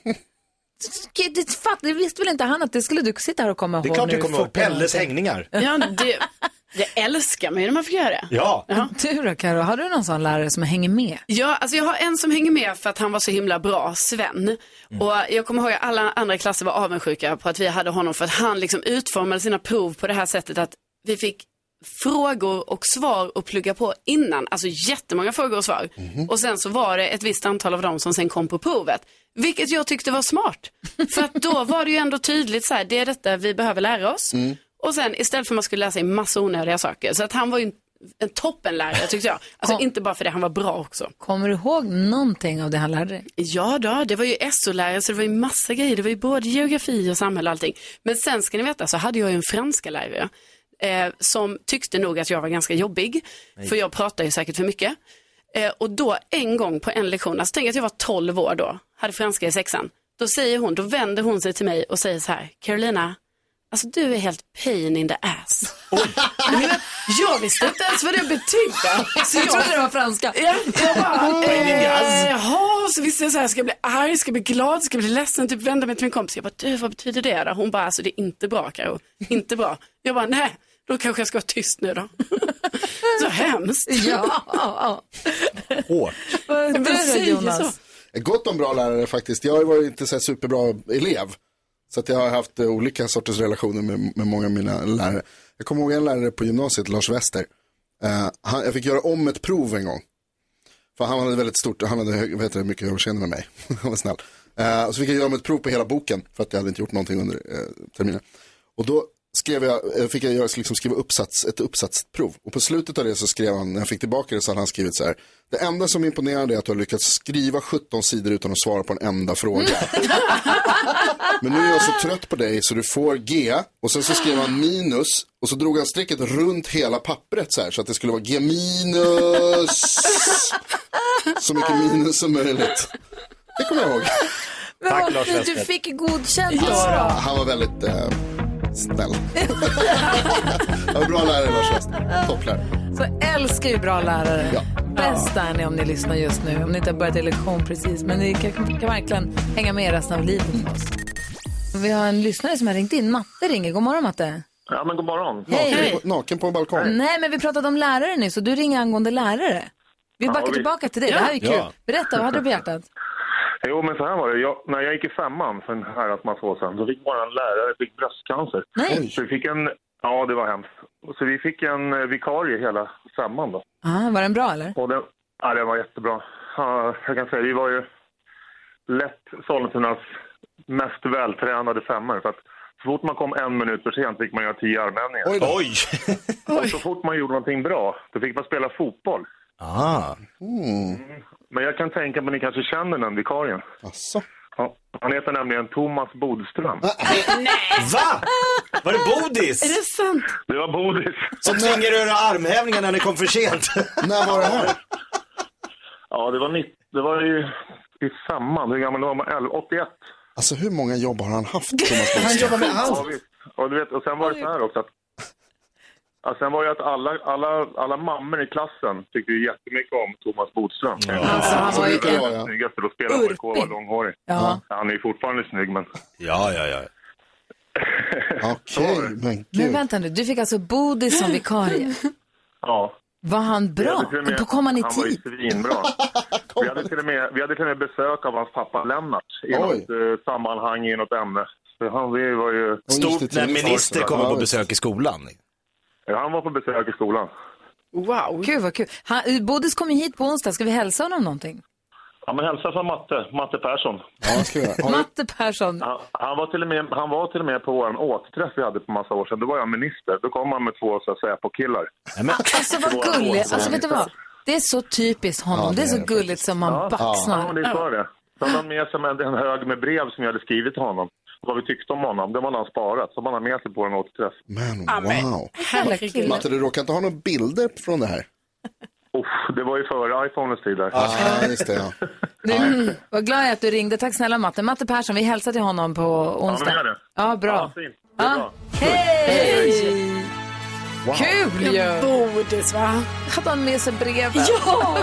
Det, 1.15 1.29
det, 1.35 1.51
fatt, 1.53 1.79
det 1.83 1.93
visste 1.93 2.23
väl 2.23 2.29
inte 2.29 2.45
han 2.45 2.63
att 2.63 2.73
det 2.73 2.83
skulle 2.83 3.01
du 3.03 3.13
sitta 3.19 3.43
här 3.43 3.51
och 3.51 3.57
komma 3.57 3.77
ihåg 3.79 3.85
Det 3.87 3.91
är 3.91 3.95
klart 3.95 4.07
nu 4.09 4.13
jag 4.15 4.23
kommer 4.23 4.39
ihåg. 4.39 4.53
Pelles 4.53 4.95
hängningar. 4.95 5.49
Ja, 5.51 5.79
det, 5.79 6.19
det 6.77 7.01
älskar 7.01 7.53
ju 7.53 7.57
när 7.67 7.71
man 7.71 7.85
får 7.85 7.93
göra 7.93 8.11
det. 8.11 8.29
Ja. 8.31 8.67
Du 9.03 9.23
då 9.23 9.35
Karo, 9.35 9.61
har 9.61 9.77
du 9.77 9.89
någon 9.89 10.05
sån 10.05 10.23
lärare 10.23 10.51
som 10.51 10.63
hänger 10.63 10.89
med? 10.89 11.19
Ja, 11.27 11.57
alltså 11.57 11.77
jag 11.77 11.85
har 11.85 11.95
en 11.95 12.17
som 12.17 12.31
hänger 12.31 12.51
med 12.51 12.79
för 12.79 12.91
att 12.91 12.99
han 12.99 13.13
var 13.13 13.21
så 13.21 13.31
himla 13.31 13.59
bra, 13.59 13.95
Sven. 13.97 14.57
Och 15.01 15.13
jag 15.31 15.47
kommer 15.47 15.63
ihåg 15.63 15.73
att 15.73 15.83
alla 15.83 16.11
andra 16.11 16.39
klasser 16.39 16.67
var 16.67 16.73
avundsjuka 16.73 17.37
på 17.37 17.49
att 17.49 17.61
vi 17.61 17.67
hade 17.67 17.91
honom 17.91 18.15
för 18.15 18.25
att 18.25 18.31
han 18.31 18.61
liksom 18.61 18.83
utformade 18.83 19.41
sina 19.41 19.59
prov 19.59 19.95
på 19.95 20.07
det 20.07 20.15
här 20.15 20.27
sättet 20.27 20.59
att 20.59 20.75
vi 21.09 21.17
fick 21.17 21.45
frågor 22.03 22.71
och 22.71 22.81
svar 22.83 23.33
att 23.35 23.45
plugga 23.45 23.75
på 23.75 23.95
innan, 24.07 24.47
alltså 24.51 24.67
jättemånga 24.89 25.33
frågor 25.33 25.57
och 25.57 25.65
svar. 25.65 25.89
Och 26.29 26.41
sen 26.41 26.59
så 26.59 26.69
var 26.69 26.99
det 26.99 27.09
ett 27.09 27.23
visst 27.23 27.47
antal 27.47 27.75
av 27.75 27.83
dem 27.83 28.01
som 28.01 28.15
sen 28.15 28.29
kom 28.29 28.49
på 28.49 28.59
provet. 28.59 29.01
Vilket 29.35 29.71
jag 29.71 29.87
tyckte 29.87 30.11
var 30.11 30.23
smart. 30.23 30.71
För 31.15 31.23
att 31.23 31.35
då 31.35 31.65
var 31.65 31.85
det 31.85 31.91
ju 31.91 31.97
ändå 31.97 32.19
tydligt 32.19 32.65
så 32.65 32.75
här, 32.75 32.85
det 32.85 32.99
är 32.99 33.07
detta 33.07 33.37
vi 33.37 33.55
behöver 33.55 33.81
lära 33.81 34.15
oss. 34.15 34.35
Och 34.87 34.95
sen 34.95 35.21
istället 35.21 35.49
för 35.49 35.55
att 35.55 35.57
man 35.57 35.63
skulle 35.63 35.87
läsa 35.87 36.01
in 36.01 36.15
massa 36.15 36.41
onödiga 36.41 36.79
saker. 36.79 37.13
Så 37.13 37.25
att 37.25 37.33
han 37.33 37.51
var 37.51 37.59
ju 37.59 37.65
en, 37.65 37.73
en 38.19 38.29
toppenlärare 38.29 39.07
tyckte 39.07 39.29
jag. 39.29 39.39
Alltså 39.59 39.79
inte 39.79 40.01
bara 40.01 40.15
för 40.15 40.25
det, 40.25 40.31
han 40.31 40.41
var 40.41 40.49
bra 40.49 40.79
också. 40.79 41.11
Kommer 41.19 41.49
du 41.49 41.55
ihåg 41.55 41.85
någonting 41.85 42.63
av 42.63 42.71
det 42.71 42.79
han 42.79 42.91
lärde 42.91 43.15
dig? 43.15 43.25
Ja 43.37 43.79
då, 43.79 44.05
det 44.05 44.17
var 44.17 44.25
ju 44.25 44.37
SO-lärare 44.53 45.03
så 45.03 45.13
det 45.13 45.17
var 45.17 45.23
ju 45.23 45.31
massa 45.31 45.75
grejer. 45.75 45.97
Det 45.97 46.03
var 46.03 46.09
ju 46.09 46.17
både 46.17 46.49
geografi 46.49 47.11
och 47.11 47.19
samhälle 47.19 47.51
och 47.51 47.53
allting. 47.53 47.75
Men 48.03 48.17
sen 48.17 48.43
ska 48.43 48.59
ni 48.59 48.65
veta 48.65 48.87
så 48.87 48.97
hade 48.97 49.19
jag 49.19 49.31
ju 49.31 49.37
en 49.37 49.43
franska 49.51 49.91
lärare 49.91 50.29
eh, 50.83 51.13
som 51.19 51.59
tyckte 51.67 51.99
nog 51.99 52.19
att 52.19 52.31
jag 52.31 52.41
var 52.41 52.49
ganska 52.49 52.75
jobbig. 52.75 53.25
För 53.69 53.77
jag 53.77 53.93
pratar 53.93 54.25
ju 54.25 54.31
säkert 54.31 54.57
för 54.57 54.65
mycket. 54.65 54.95
Eh, 55.55 55.73
och 55.79 55.91
då 55.91 56.17
en 56.31 56.57
gång 56.57 56.81
på 56.81 56.91
en 56.91 57.11
lektion, 57.11 57.41
alltså 57.41 57.53
tänk 57.55 57.69
att 57.69 57.75
jag 57.75 57.83
var 57.83 57.93
12 57.99 58.39
år 58.39 58.55
då, 58.55 58.79
hade 58.97 59.13
franska 59.13 59.47
i 59.47 59.53
sexan. 59.53 59.91
Då 60.19 60.29
säger 60.29 60.59
hon, 60.59 60.75
då 60.75 60.83
vänder 60.83 61.23
hon 61.23 61.41
sig 61.41 61.53
till 61.53 61.67
mig 61.67 61.85
och 61.85 61.99
säger 61.99 62.21
så 62.21 62.33
här, 62.33 62.51
Carolina, 62.61 63.15
alltså 63.73 63.89
du 63.89 64.15
är 64.15 64.19
helt 64.19 64.41
pain 64.65 64.97
in 64.97 65.09
the 65.09 65.15
ass. 65.23 65.75
Men 66.53 66.71
jag 67.21 67.39
visste 67.39 67.67
inte 67.67 67.85
ens 67.85 68.05
vad 68.05 68.15
det 68.15 68.21
betydde. 68.21 69.07
Så 69.27 69.39
Jag 69.39 69.51
trodde 69.51 69.71
det 69.71 69.79
var 69.79 69.89
franska. 69.89 70.33
Ja, 70.37 70.55
jag 70.83 70.97
bara, 70.97 71.43
Pain 71.47 71.61
in 71.61 71.67
the 71.81 71.87
ass. 71.87 72.03
eh, 72.25 72.31
jaha, 72.31 72.89
så 72.95 73.03
visste 73.03 73.25
jag 73.25 73.33
så 73.33 73.39
här, 73.39 73.49
ska 73.49 73.59
jag 73.59 73.67
bli 73.67 73.75
arg, 73.81 74.17
ska 74.19 74.29
jag 74.29 74.33
bli 74.33 74.43
glad, 74.55 74.83
ska 74.83 74.97
jag 74.97 75.05
bli 75.05 75.13
ledsen, 75.13 75.49
typ 75.49 75.63
vända 75.63 75.87
mig 75.87 75.97
till 75.97 76.05
min 76.05 76.11
kompis. 76.11 76.37
Jag 76.37 76.43
bara, 76.45 76.53
du, 76.57 76.77
vad 76.77 76.91
betyder 76.91 77.23
det 77.23 77.45
då? 77.45 77.51
Hon 77.53 77.71
bara, 77.71 77.85
alltså 77.85 78.03
det 78.03 78.21
är 78.21 78.25
inte 78.25 78.49
bra 78.49 78.71
Karo, 78.71 78.99
inte 79.29 79.57
bra. 79.57 79.79
Jag 80.03 80.15
bara, 80.15 80.27
nej, 80.27 80.57
då 80.89 80.99
kanske 80.99 81.21
jag 81.21 81.27
ska 81.29 81.37
vara 81.39 81.45
tyst 81.47 81.81
nu 81.81 81.95
då. 81.95 82.09
så 83.21 83.29
hemskt. 83.29 83.89
Ja. 84.07 85.03
Hårt. 85.89 86.15
Vad 86.49 86.73
Men 86.73 86.97
säger 86.99 87.27
Jonas? 87.27 87.59
så. 87.59 87.73
Gott 88.21 88.47
om 88.47 88.57
bra 88.57 88.73
lärare 88.73 89.07
faktiskt. 89.07 89.45
Jag 89.45 89.53
har 89.53 89.59
ju 89.61 89.67
varit 89.67 89.85
inte 89.87 90.07
så 90.07 90.21
superbra 90.21 90.75
elev. 90.97 91.35
Så 91.97 92.01
att 92.01 92.09
jag 92.09 92.17
har 92.17 92.29
haft 92.29 92.59
eh, 92.59 92.67
olika 92.67 93.09
sorters 93.09 93.39
relationer 93.39 93.83
med, 93.83 94.13
med 94.17 94.27
många 94.27 94.47
av 94.47 94.53
mina 94.53 94.85
lärare. 94.85 95.23
Jag 95.57 95.67
kommer 95.67 95.83
ihåg 95.83 95.93
en 95.93 96.05
lärare 96.05 96.31
på 96.31 96.45
gymnasiet, 96.45 96.89
Lars 96.89 97.11
Wester. 97.11 97.47
Uh, 98.05 98.31
han, 98.41 98.65
jag 98.65 98.73
fick 98.73 98.85
göra 98.85 99.01
om 99.01 99.29
ett 99.29 99.43
prov 99.43 99.77
en 99.77 99.85
gång. 99.85 100.01
För 100.99 101.05
han 101.05 101.19
hade 101.19 101.37
väldigt 101.37 101.59
stort, 101.59 101.83
han 101.83 101.99
hade 101.99 102.37
vet 102.37 102.53
du, 102.53 102.65
mycket 102.65 102.89
överseende 102.89 103.21
med 103.21 103.29
mig. 103.29 103.49
han 103.81 103.91
var 103.91 103.97
snäll. 103.97 104.17
Uh, 104.61 104.85
och 104.85 104.95
så 104.95 105.01
fick 105.01 105.09
jag 105.09 105.17
göra 105.17 105.27
om 105.27 105.35
ett 105.35 105.43
prov 105.43 105.59
på 105.59 105.69
hela 105.69 105.85
boken. 105.85 106.23
För 106.33 106.43
att 106.43 106.53
jag 106.53 106.61
hade 106.61 106.69
inte 106.69 106.83
gjort 106.83 106.93
någonting 106.93 107.21
under 107.21 107.35
uh, 107.35 107.87
terminen. 107.97 108.21
Och 108.77 108.87
då 108.87 109.05
skrev 109.37 109.65
jag, 109.65 110.01
eh, 110.01 110.09
fick 110.09 110.25
jag 110.25 110.33
göra, 110.33 110.49
liksom 110.57 110.77
skriva 110.77 110.95
uppsats, 110.95 111.45
ett 111.45 111.61
uppsatsprov. 111.61 112.35
Och 112.45 112.53
på 112.53 112.61
slutet 112.61 112.99
av 112.99 113.05
det 113.05 113.15
så 113.15 113.27
skrev 113.27 113.55
han, 113.55 113.73
när 113.73 113.81
jag 113.81 113.89
fick 113.89 114.01
tillbaka 114.01 114.35
det 114.35 114.41
så 114.41 114.51
hade 114.51 114.61
han 114.61 114.67
skrivit 114.67 114.97
så 114.97 115.05
här. 115.05 115.15
Det 115.51 115.57
enda 115.57 115.89
som 115.89 116.03
är 116.03 116.07
imponerande 116.07 116.55
är 116.55 116.59
att 116.59 116.65
du 116.65 116.73
har 116.73 116.77
lyckats 116.77 117.05
skriva 117.05 117.61
17 117.61 118.03
sidor 118.03 118.33
utan 118.33 118.53
att 118.53 118.61
svara 118.61 118.83
på 118.83 118.93
en 118.93 119.09
enda 119.09 119.35
fråga. 119.35 119.67
Men 121.43 121.53
nu 121.53 121.59
är 121.59 121.73
jag 121.73 121.83
så 121.83 121.93
trött 122.03 122.29
på 122.29 122.37
dig 122.37 122.59
så 122.63 122.75
du 122.75 122.83
får 122.83 123.17
G. 123.17 123.55
Och 123.83 123.91
sen 123.91 124.03
så 124.03 124.15
skrev 124.15 124.39
han 124.39 124.61
minus. 124.61 125.07
Och 125.43 125.49
så 125.49 125.57
drog 125.57 125.77
han 125.77 125.87
strecket 125.87 126.21
runt 126.21 126.69
hela 126.69 126.99
pappret 126.99 127.53
så 127.53 127.63
här. 127.63 127.71
Så 127.71 127.81
att 127.81 127.87
det 127.87 127.95
skulle 127.95 128.13
vara 128.13 128.23
G 128.23 128.41
minus. 128.41 129.99
Så 131.41 131.55
mycket 131.55 131.77
minus 131.77 132.19
som 132.19 132.33
möjligt. 132.33 132.89
Det 133.59 133.65
kommer 133.69 133.83
jag 133.83 133.91
ihåg. 133.91 134.03
Men 134.81 134.91
Tack, 134.91 135.13
Lars 135.13 135.47
du 135.47 135.57
fick 135.57 135.97
godkänt 135.97 136.61
då. 136.61 136.67
Ja, 136.67 137.21
han 137.23 137.39
var 137.39 137.45
väldigt 137.45 137.83
eh, 137.83 138.09
snäll. 138.77 139.11
Bra 141.09 141.25
lärare 141.25 141.51
Lars 141.51 141.73
Wester. 141.77 142.27
Topplärare. 142.27 142.65
Så 142.97 143.27
älskar 143.37 143.69
ju 143.71 143.79
bra 143.79 144.01
lärare. 144.01 144.51
Ja. 144.55 144.63
Bäst 144.97 145.37
är 145.37 145.55
ni 145.55 145.67
om 145.67 145.75
ni 145.77 145.85
lyssnar 145.85 146.15
just 146.15 146.45
nu. 146.45 146.65
Om 146.65 146.71
ni 146.73 146.79
inte 146.79 146.91
har 146.91 146.99
börjat 146.99 147.17
i 147.17 147.23
lektion 147.23 147.65
precis. 147.65 148.03
Men 148.03 148.19
ni 148.19 148.35
kan, 148.35 148.53
kan 148.53 148.89
verkligen 148.89 149.37
hänga 149.57 149.73
med 149.73 149.91
resten 149.93 150.19
av 150.19 150.25
livet 150.25 150.55
med 150.55 150.73
oss. 150.73 150.83
Vi 151.83 151.91
har 151.91 152.07
en 152.07 152.23
lyssnare 152.23 152.57
som 152.57 152.67
har 152.67 152.75
ringt 152.75 152.93
in. 152.93 153.11
Matte 153.11 153.49
ringer. 153.49 153.73
God 153.73 153.83
morgon 153.83 154.03
Matte. 154.03 154.43
Ja, 154.71 154.85
men 154.85 154.97
god 154.97 155.05
morgon. 155.05 155.45
Hej. 155.49 155.71
Naken, 155.93 156.01
på, 156.01 156.09
naken 156.09 156.39
på 156.39 156.47
en 156.47 156.53
balkong. 156.53 156.97
Nej, 156.97 157.21
men 157.21 157.31
vi 157.31 157.39
pratade 157.39 157.69
om 157.69 157.77
lärare 157.77 158.17
nu, 158.17 158.31
så 158.31 158.41
du 158.41 158.55
ringer 158.55 158.81
angående 158.81 159.11
lärare. 159.11 159.65
Vi 160.19 160.27
Ja, 160.27 160.33
backar 160.33 160.47
visst. 160.47 160.55
tillbaka 160.55 160.89
till 160.89 161.03
dig. 161.03 161.11
Det 161.11 161.19
här 161.19 161.35
är 161.35 161.39
kul. 161.39 161.51
Ja. 161.53 161.73
Berätta, 161.87 162.17
vad 162.17 162.25
hade 162.25 162.39
du 162.39 162.43
på 162.45 162.51
hjärtat? 162.51 162.83
Jo, 163.69 163.83
men 163.83 163.97
så 163.97 164.07
här 164.07 164.17
var 164.17 164.29
det. 164.29 164.39
Jag, 164.41 164.57
när 164.67 164.81
jag 164.81 164.93
gick 164.95 165.05
i 165.05 165.09
femman 165.09 165.63
för 165.67 165.73
en 165.73 165.83
herrans 165.83 166.25
massa 166.25 166.47
år 166.47 166.57
sedan, 166.57 166.77
då 166.77 166.87
fick 166.87 167.01
vår 167.05 167.35
lärare 167.35 167.75
fick 167.79 167.97
bröstcancer. 167.97 168.65
Nej. 168.77 169.09
Så 169.11 169.23
vi 169.23 169.29
fick 169.29 169.45
en, 169.45 169.71
ja 170.03 170.27
det 170.27 170.35
var 170.35 170.47
hemskt. 170.47 170.71
Så 171.19 171.25
vi 171.25 171.39
fick 171.39 171.63
en 171.63 171.93
eh, 171.93 171.99
vikarie 171.99 172.59
hela 172.59 172.91
femman 173.17 173.53
då. 173.53 173.63
Ah, 173.85 174.11
var 174.11 174.23
den 174.23 174.33
bra 174.33 174.51
eller? 174.53 174.73
Och 174.77 174.89
den, 174.89 175.03
ja, 175.43 175.55
den 175.55 175.67
var 175.67 175.77
jättebra. 175.77 176.23
Ja, 176.57 176.95
jag 177.07 177.17
kan 177.17 177.27
säga, 177.29 177.43
vi 177.43 177.53
var 177.53 177.69
ju 177.69 177.83
lätt 178.89 179.23
Sollentunas 179.47 179.99
mest 180.67 181.07
vältränade 181.07 181.81
femmor. 181.81 182.21
För 182.21 182.29
att 182.29 182.41
så 182.83 182.91
fort 182.91 183.03
man 183.03 183.15
kom 183.17 183.33
en 183.33 183.59
minut 183.59 183.83
för 183.83 183.91
sent 183.91 184.19
fick 184.19 184.33
man 184.33 184.45
göra 184.45 184.55
tio 184.55 184.83
armhävningar. 184.83 185.27
Oj! 185.57 185.69
Och 186.59 186.69
så 186.69 186.79
fort 186.79 187.05
man 187.05 187.19
gjorde 187.19 187.33
någonting 187.33 187.63
bra, 187.63 187.97
då 188.13 188.21
fick 188.21 188.35
man 188.35 188.45
spela 188.45 188.69
fotboll. 188.69 189.25
Ah. 189.59 190.15
Men 191.51 191.65
jag 191.65 191.77
kan 191.77 191.91
tänka 191.91 192.21
mig 192.23 192.29
att 192.29 192.33
ni 192.33 192.41
kanske 192.41 192.63
känner 192.63 192.99
den 192.99 193.17
vikarien. 193.17 193.61
Asså? 193.83 194.23
Ja, 194.57 194.77
han 195.01 195.13
heter 195.13 195.33
nämligen 195.33 195.69
Thomas 195.69 196.13
Bodström. 196.13 196.79
Va? 196.81 198.09
Var 198.85 198.93
det 198.93 198.99
Bodis? 198.99 199.63
Är 199.63 199.69
det 199.69 199.85
sant? 199.99 200.25
Det 200.47 200.57
var 200.59 200.73
Bodis. 200.73 201.15
Som 201.41 201.55
tvingade 201.59 201.87
er 201.87 201.93
att 201.93 201.99
göra 202.07 202.17
armhävningar 202.31 202.83
när 202.83 202.93
ni 202.93 202.99
kom 202.99 203.17
för 203.17 203.27
sent. 203.27 203.65
När 204.09 204.27
var 204.31 204.39
det 204.41 204.47
här? 204.47 204.71
Ja, 206.11 206.31
det 206.31 206.39
var, 206.39 206.49
nitt, 206.49 206.75
det 206.93 207.03
var 207.03 207.17
i, 207.33 207.35
i 208.07 208.11
femman. 208.29 208.71
Hur 208.71 208.79
gammal 208.79 209.01
var 209.01 209.15
man? 209.15 209.27
11, 209.29 209.49
81. 209.49 209.89
Alltså 210.37 210.55
hur 210.55 210.71
många 210.71 210.97
jobb 210.97 211.21
har 211.21 211.31
han 211.31 211.45
haft, 211.45 211.71
Thomas 211.79 212.09
Han 212.27 212.37
jobbar 212.45 212.59
med 212.59 212.69
Ja, 212.69 212.83
allt. 212.99 213.09
visst. 213.11 213.25
Och, 213.57 213.71
du 213.71 213.79
vet, 213.79 213.93
och 213.93 214.03
sen 214.03 214.19
var 214.19 214.29
det 214.33 214.41
så 214.41 214.49
här 214.53 214.61
också 214.63 214.79
att 214.81 214.91
Ja, 216.27 216.37
sen 216.39 216.53
var 216.53 216.65
det 216.65 216.71
att 216.71 216.81
alla, 216.81 217.11
alla, 217.25 217.67
alla 217.77 217.97
mammor 217.97 218.43
i 218.43 218.47
klassen 218.47 219.05
tyckte 219.13 219.33
ju 219.33 219.45
jättemycket 219.51 219.93
om 220.05 220.11
Thomas 220.25 220.53
Bodström. 220.55 220.99
Alltså, 221.25 221.55
han 221.57 221.73
var 221.81 221.87
ju 221.89 221.95
Ja, 221.95 222.29
den 222.29 222.33
ja. 222.39 222.45
snyggaste 222.45 222.81
då 222.81 222.89
spelade 222.95 223.23
AIK 223.23 223.43
var 223.43 223.67
långhårig. 223.67 224.15
Ja. 224.27 224.61
Han 224.69 224.89
är 224.89 224.93
ju 224.93 225.01
fortfarande 225.01 225.45
snygg 225.51 225.69
men... 225.69 225.85
Ja, 226.19 226.53
ja, 226.53 226.67
ja. 226.67 226.81
Okej, 228.53 228.97
men 229.01 229.19
Men 229.23 229.45
gud. 229.53 229.73
vänta 229.73 229.99
nu, 229.99 230.09
du 230.09 230.25
fick 230.25 230.39
alltså 230.39 230.59
Bodis 230.59 231.19
som 231.19 231.31
vikarie. 231.33 231.95
Ja. 232.61 232.93
Var 233.21 233.39
han 233.39 233.75
bra? 233.75 234.03
till 234.11 234.19
och 234.19 234.25
med- 234.25 234.47
Kom 234.49 234.67
han 234.67 234.77
i 234.79 234.83
Han 234.83 234.91
var 234.97 235.05
ju 235.07 235.11
tid? 235.11 235.21
svinbra. 235.23 235.77
vi, 236.63 236.69
hade 236.69 236.89
till 236.89 236.99
och 236.99 237.05
med, 237.05 237.31
vi 237.35 237.41
hade 237.41 237.55
till 237.55 237.63
och 237.65 237.69
med 237.69 237.79
besök 237.79 238.27
av 238.27 238.33
hans 238.35 238.53
pappa 238.53 238.85
Lennart 238.85 239.25
i 239.43 239.55
Oj. 239.55 239.59
något 239.61 239.91
eh, 239.91 240.25
sammanhang 240.25 240.87
i 240.87 240.97
något 240.97 241.13
ämne. 241.13 241.45
Så 241.79 241.89
han 241.91 242.13
vi 242.13 242.35
var 242.35 242.53
ju... 242.53 242.77
Stort 242.89 243.33
när 243.33 243.47
minister 243.47 244.01
kommer 244.01 244.25
Ja, 244.25 244.31
på 244.31 244.37
besök 244.37 244.73
i 244.73 244.75
skolan. 244.75 245.21
Ja, 246.07 246.19
han 246.23 246.33
var 246.33 246.41
på 246.43 246.51
besök 246.51 246.89
i 246.89 246.93
skolan. 246.93 247.29
Wow. 247.93 248.43
Gud 248.47 248.63
vad 248.63 248.75
kul. 248.75 248.87
Han, 249.05 249.23
Bodis 249.47 249.75
kom 249.75 249.91
ju 249.91 249.97
hit 249.97 250.17
på 250.17 250.25
onsdag, 250.25 250.53
ska 250.53 250.65
vi 250.65 250.71
hälsa 250.71 251.03
honom 251.05 251.25
någonting? 251.25 251.63
Ja, 252.27 252.33
men 252.33 252.45
hälsa 252.45 252.73
från 252.73 252.87
Matte, 252.87 253.27
Matte 253.33 253.59
Persson. 253.59 254.01
Ja, 254.21 254.45
ska 254.45 254.59
jag. 254.59 254.91
Matte 254.91 255.25
Persson. 255.39 255.81
Han, 255.83 255.99
han, 256.13 256.37
var 256.37 256.47
till 256.47 256.63
och 256.63 256.69
med, 256.69 256.87
han 256.91 257.11
var 257.11 257.27
till 257.27 257.41
och 257.41 257.47
med 257.47 257.65
på 257.65 257.73
vår 257.73 257.97
återträff 258.01 258.53
vi 258.57 258.63
hade 258.63 258.81
för 258.81 258.93
massa 258.93 259.15
år 259.15 259.25
sedan. 259.27 259.41
Då 259.41 259.47
var 259.47 259.59
jag 259.59 259.69
minister. 259.69 260.19
Då 260.23 260.29
kom 260.29 260.53
han 260.53 260.65
med 260.65 260.75
två 260.81 261.01
så 261.05 261.11
att 261.13 261.21
säga, 261.21 261.37
på 261.37 261.49
killar. 261.49 261.85
Alltså 262.19 262.77
vad 262.85 262.93
gulligt. 263.09 263.53
Alltså 263.53 263.71
vet 263.71 263.83
du 263.83 263.89
vad? 263.89 264.11
Det 264.47 264.55
är 264.55 264.61
så 264.75 264.83
typiskt 264.83 265.47
honom. 265.47 265.65
Ja, 265.67 265.73
det 265.77 265.83
är 265.83 265.83
det 265.83 265.89
så 265.89 265.97
är 265.97 266.01
det 266.01 266.07
gulligt 266.15 266.41
som 266.49 266.59
man 266.59 266.73
Ja, 266.73 266.89
baxnar. 266.91 267.55
det 267.55 267.61
är 267.61 267.91
det. 267.91 268.07
Så 268.39 268.45
hade 268.45 268.57
han 268.57 268.69
med 268.69 268.87
sig 268.89 269.01
en, 269.01 269.21
en 269.29 269.35
hög 269.35 269.67
med 269.67 269.81
brev 269.81 270.11
som 270.11 270.25
jag 270.25 270.33
hade 270.33 270.45
skrivit 270.45 270.75
till 270.75 270.83
honom. 270.83 271.09
Vad 271.41 271.57
vi 271.57 271.63
tyckte 271.63 271.93
om 271.93 271.99
honom. 272.01 272.33
Det 272.33 272.41
var 272.41 272.53
han 272.53 272.65
sparat. 272.67 273.11
Så 273.15 273.21
man 273.21 273.33
har 273.33 273.41
med 273.41 273.61
sig 273.63 273.75
på 273.75 273.85
en 273.85 273.93
återträff. 273.93 274.33
men 274.47 274.77
wow. 275.33 275.49
Herregud. 275.73 276.29
Matte, 276.29 276.49
du 276.49 276.59
råkar 276.59 276.81
inte 276.81 276.93
ha 276.93 277.01
några 277.01 277.17
bilder 277.25 277.69
från 277.85 278.01
det 278.01 278.07
här? 278.07 278.27
Uff, 279.19 279.57
det 279.57 279.65
var 279.65 279.77
ju 279.79 279.85
före 279.85 280.27
iPhonens 280.27 280.61
tid 280.65 280.77
där. 280.77 280.91
Ja, 280.93 281.47
just 281.49 281.67
det. 281.67 281.75
Ja. 281.75 282.07
Du, 282.43 282.95
vad 283.11 283.27
glad 283.27 283.39
jag 283.39 283.49
är 283.49 283.53
att 283.53 283.61
du 283.61 283.71
ringde. 283.71 283.97
Tack 283.97 284.15
snälla 284.17 284.39
Matte. 284.39 284.63
Matte 284.63 284.87
Persson, 284.87 285.17
vi 285.17 285.23
hälsar 285.23 285.53
till 285.53 285.61
honom 285.63 285.95
på 285.95 286.03
onsdag. 286.41 286.73
gör 286.73 286.85
det. 286.85 286.97
Ja, 287.17 287.37
bra. 287.37 287.53
Ja, 287.53 287.73
fint. 287.83 287.95
Det 288.19 288.25
är 288.25 288.29
Ja. 288.29 288.35
bra. 288.37 288.53
Hej! 288.81 290.16
Kul 291.15 291.75
ju! 291.75 292.01
Bodis 292.03 292.75
va? 292.75 293.03
Hade 293.31 293.51
han 293.51 293.65
med 293.65 293.81
sig 293.81 293.93
brev? 293.93 294.31
Ja! 294.35 294.97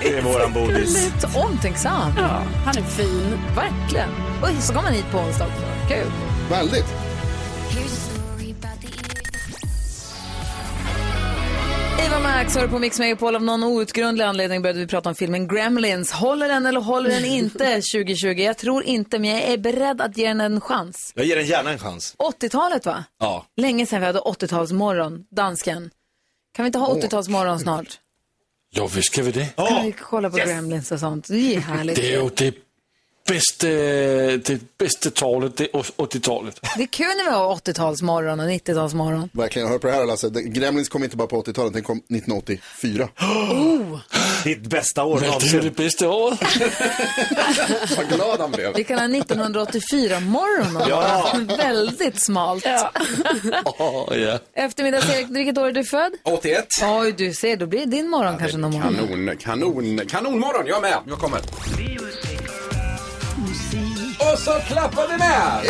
Det 0.00 0.08
är 0.08 0.22
våran 0.22 0.52
Bodis. 0.52 1.12
Omtänksam. 1.34 2.12
ja! 2.16 2.42
Han 2.64 2.76
är 2.78 2.82
fin. 2.82 3.38
Verkligen. 3.56 4.08
Och 4.42 4.48
så 4.62 4.72
kom 4.74 4.84
han 4.84 4.92
hit 4.92 5.06
på 5.12 5.18
onsdag 5.18 5.44
också. 5.46 5.94
Kul. 5.94 6.10
Väldigt. 6.50 7.07
Eva 12.06 12.20
Max 12.20 12.56
hör 12.56 12.68
på 12.68 12.78
Mix 12.78 12.98
Megapol. 12.98 13.36
Av 13.36 13.42
någon 13.42 13.62
outgrundlig 13.64 14.24
anledning 14.24 14.62
började 14.62 14.78
vi 14.80 14.86
prata 14.86 15.08
om 15.08 15.14
filmen 15.14 15.48
Gremlins. 15.48 16.12
Håller 16.12 16.48
den 16.48 16.66
eller 16.66 16.80
håller 16.80 17.10
den 17.10 17.24
inte 17.24 17.64
2020? 17.94 18.26
Jag 18.26 18.58
tror 18.58 18.84
inte, 18.84 19.18
men 19.18 19.30
jag 19.30 19.42
är 19.42 19.58
beredd 19.58 20.00
att 20.00 20.16
ge 20.16 20.28
den 20.28 20.40
en 20.40 20.60
chans. 20.60 21.12
Jag 21.14 21.26
ger 21.26 21.36
den 21.36 21.46
gärna 21.46 21.70
en 21.70 21.78
chans. 21.78 22.14
80-talet 22.18 22.86
va? 22.86 23.04
Ja. 23.20 23.46
Länge 23.56 23.86
sedan 23.86 24.00
vi 24.00 24.06
hade 24.06 24.18
80-talsmorgon, 24.20 25.24
dansken. 25.30 25.90
Kan 26.54 26.62
vi 26.64 26.66
inte 26.66 26.78
ha 26.78 26.94
80-talsmorgon 26.94 27.58
snart? 27.58 28.00
Jo, 28.74 28.86
visst 28.86 29.14
kan 29.14 29.24
vi 29.24 29.30
det. 29.32 29.46
Kan 29.56 29.82
vi 29.86 29.92
kolla 29.92 30.30
på 30.30 30.36
Gremlins 30.36 30.92
och 30.92 31.00
sånt? 31.00 31.28
Det 31.28 31.54
är 31.56 31.60
härligt. 31.60 31.96
Det 31.96 32.14
är 32.14 32.22
ju 32.22 32.30
det 32.36 32.54
bästa, 33.28 33.66
det 34.52 34.78
bästa 34.78 35.10
talet, 35.10 35.56
det 35.56 35.64
är 35.64 35.68
80-talet. 35.78 36.60
Det 36.76 36.82
är 36.82 36.86
kul 36.86 37.06
när 37.06 37.24
vi 37.24 37.30
har 37.30 37.54
80-talsmorgon 37.54 38.40
och 38.44 38.50
90-talsmorgon. 38.50 39.28
Verkligen. 39.32 39.68
Hör 39.68 39.78
på 39.78 39.86
det 39.86 39.92
här 39.92 40.06
Lasse. 40.06 40.30
Gremlins 40.30 40.88
kom 40.88 41.04
inte 41.04 41.16
bara 41.16 41.28
på 41.28 41.42
80-talet, 41.42 41.72
den 41.72 41.82
kom 41.82 41.96
1984. 41.98 43.08
Ditt 44.44 44.62
bästa 44.62 45.04
år 45.04 45.20
någonsin. 45.20 45.60
det 45.62 45.70
bästa 45.76 46.08
året. 46.08 46.38
Vad 47.96 48.08
glad 48.08 48.40
han 48.40 48.50
blev. 48.50 48.74
Vi 48.76 48.84
kan 48.84 48.98
ha 48.98 49.06
1984-morgon. 49.06 50.82
Ja. 50.88 51.32
Väldigt 51.58 52.24
smalt. 52.24 52.66
Ja. 54.10 54.38
Eftermiddags-Erik, 54.54 55.26
vilket 55.30 55.58
år 55.58 55.66
är 55.66 55.72
du 55.72 55.84
född? 55.84 56.12
81. 56.24 56.66
Oj, 56.82 57.12
du 57.12 57.32
ser, 57.34 57.56
då 57.56 57.66
blir 57.66 57.80
det 57.80 57.86
din 57.86 58.08
morgon 58.08 58.38
kanske 58.38 58.58
någon 58.58 58.72
morgon. 58.72 58.96
Kanon, 58.96 59.36
kanon, 59.36 60.00
kanonmorgon. 60.08 60.66
Jag 60.66 60.76
är 60.76 60.80
med. 60.80 60.98
Jag 61.06 61.18
kommer. 61.18 61.40
Och 64.38 64.44
så 64.44 64.60
klappar 64.60 65.08
vi 65.08 65.16
med. 65.16 65.64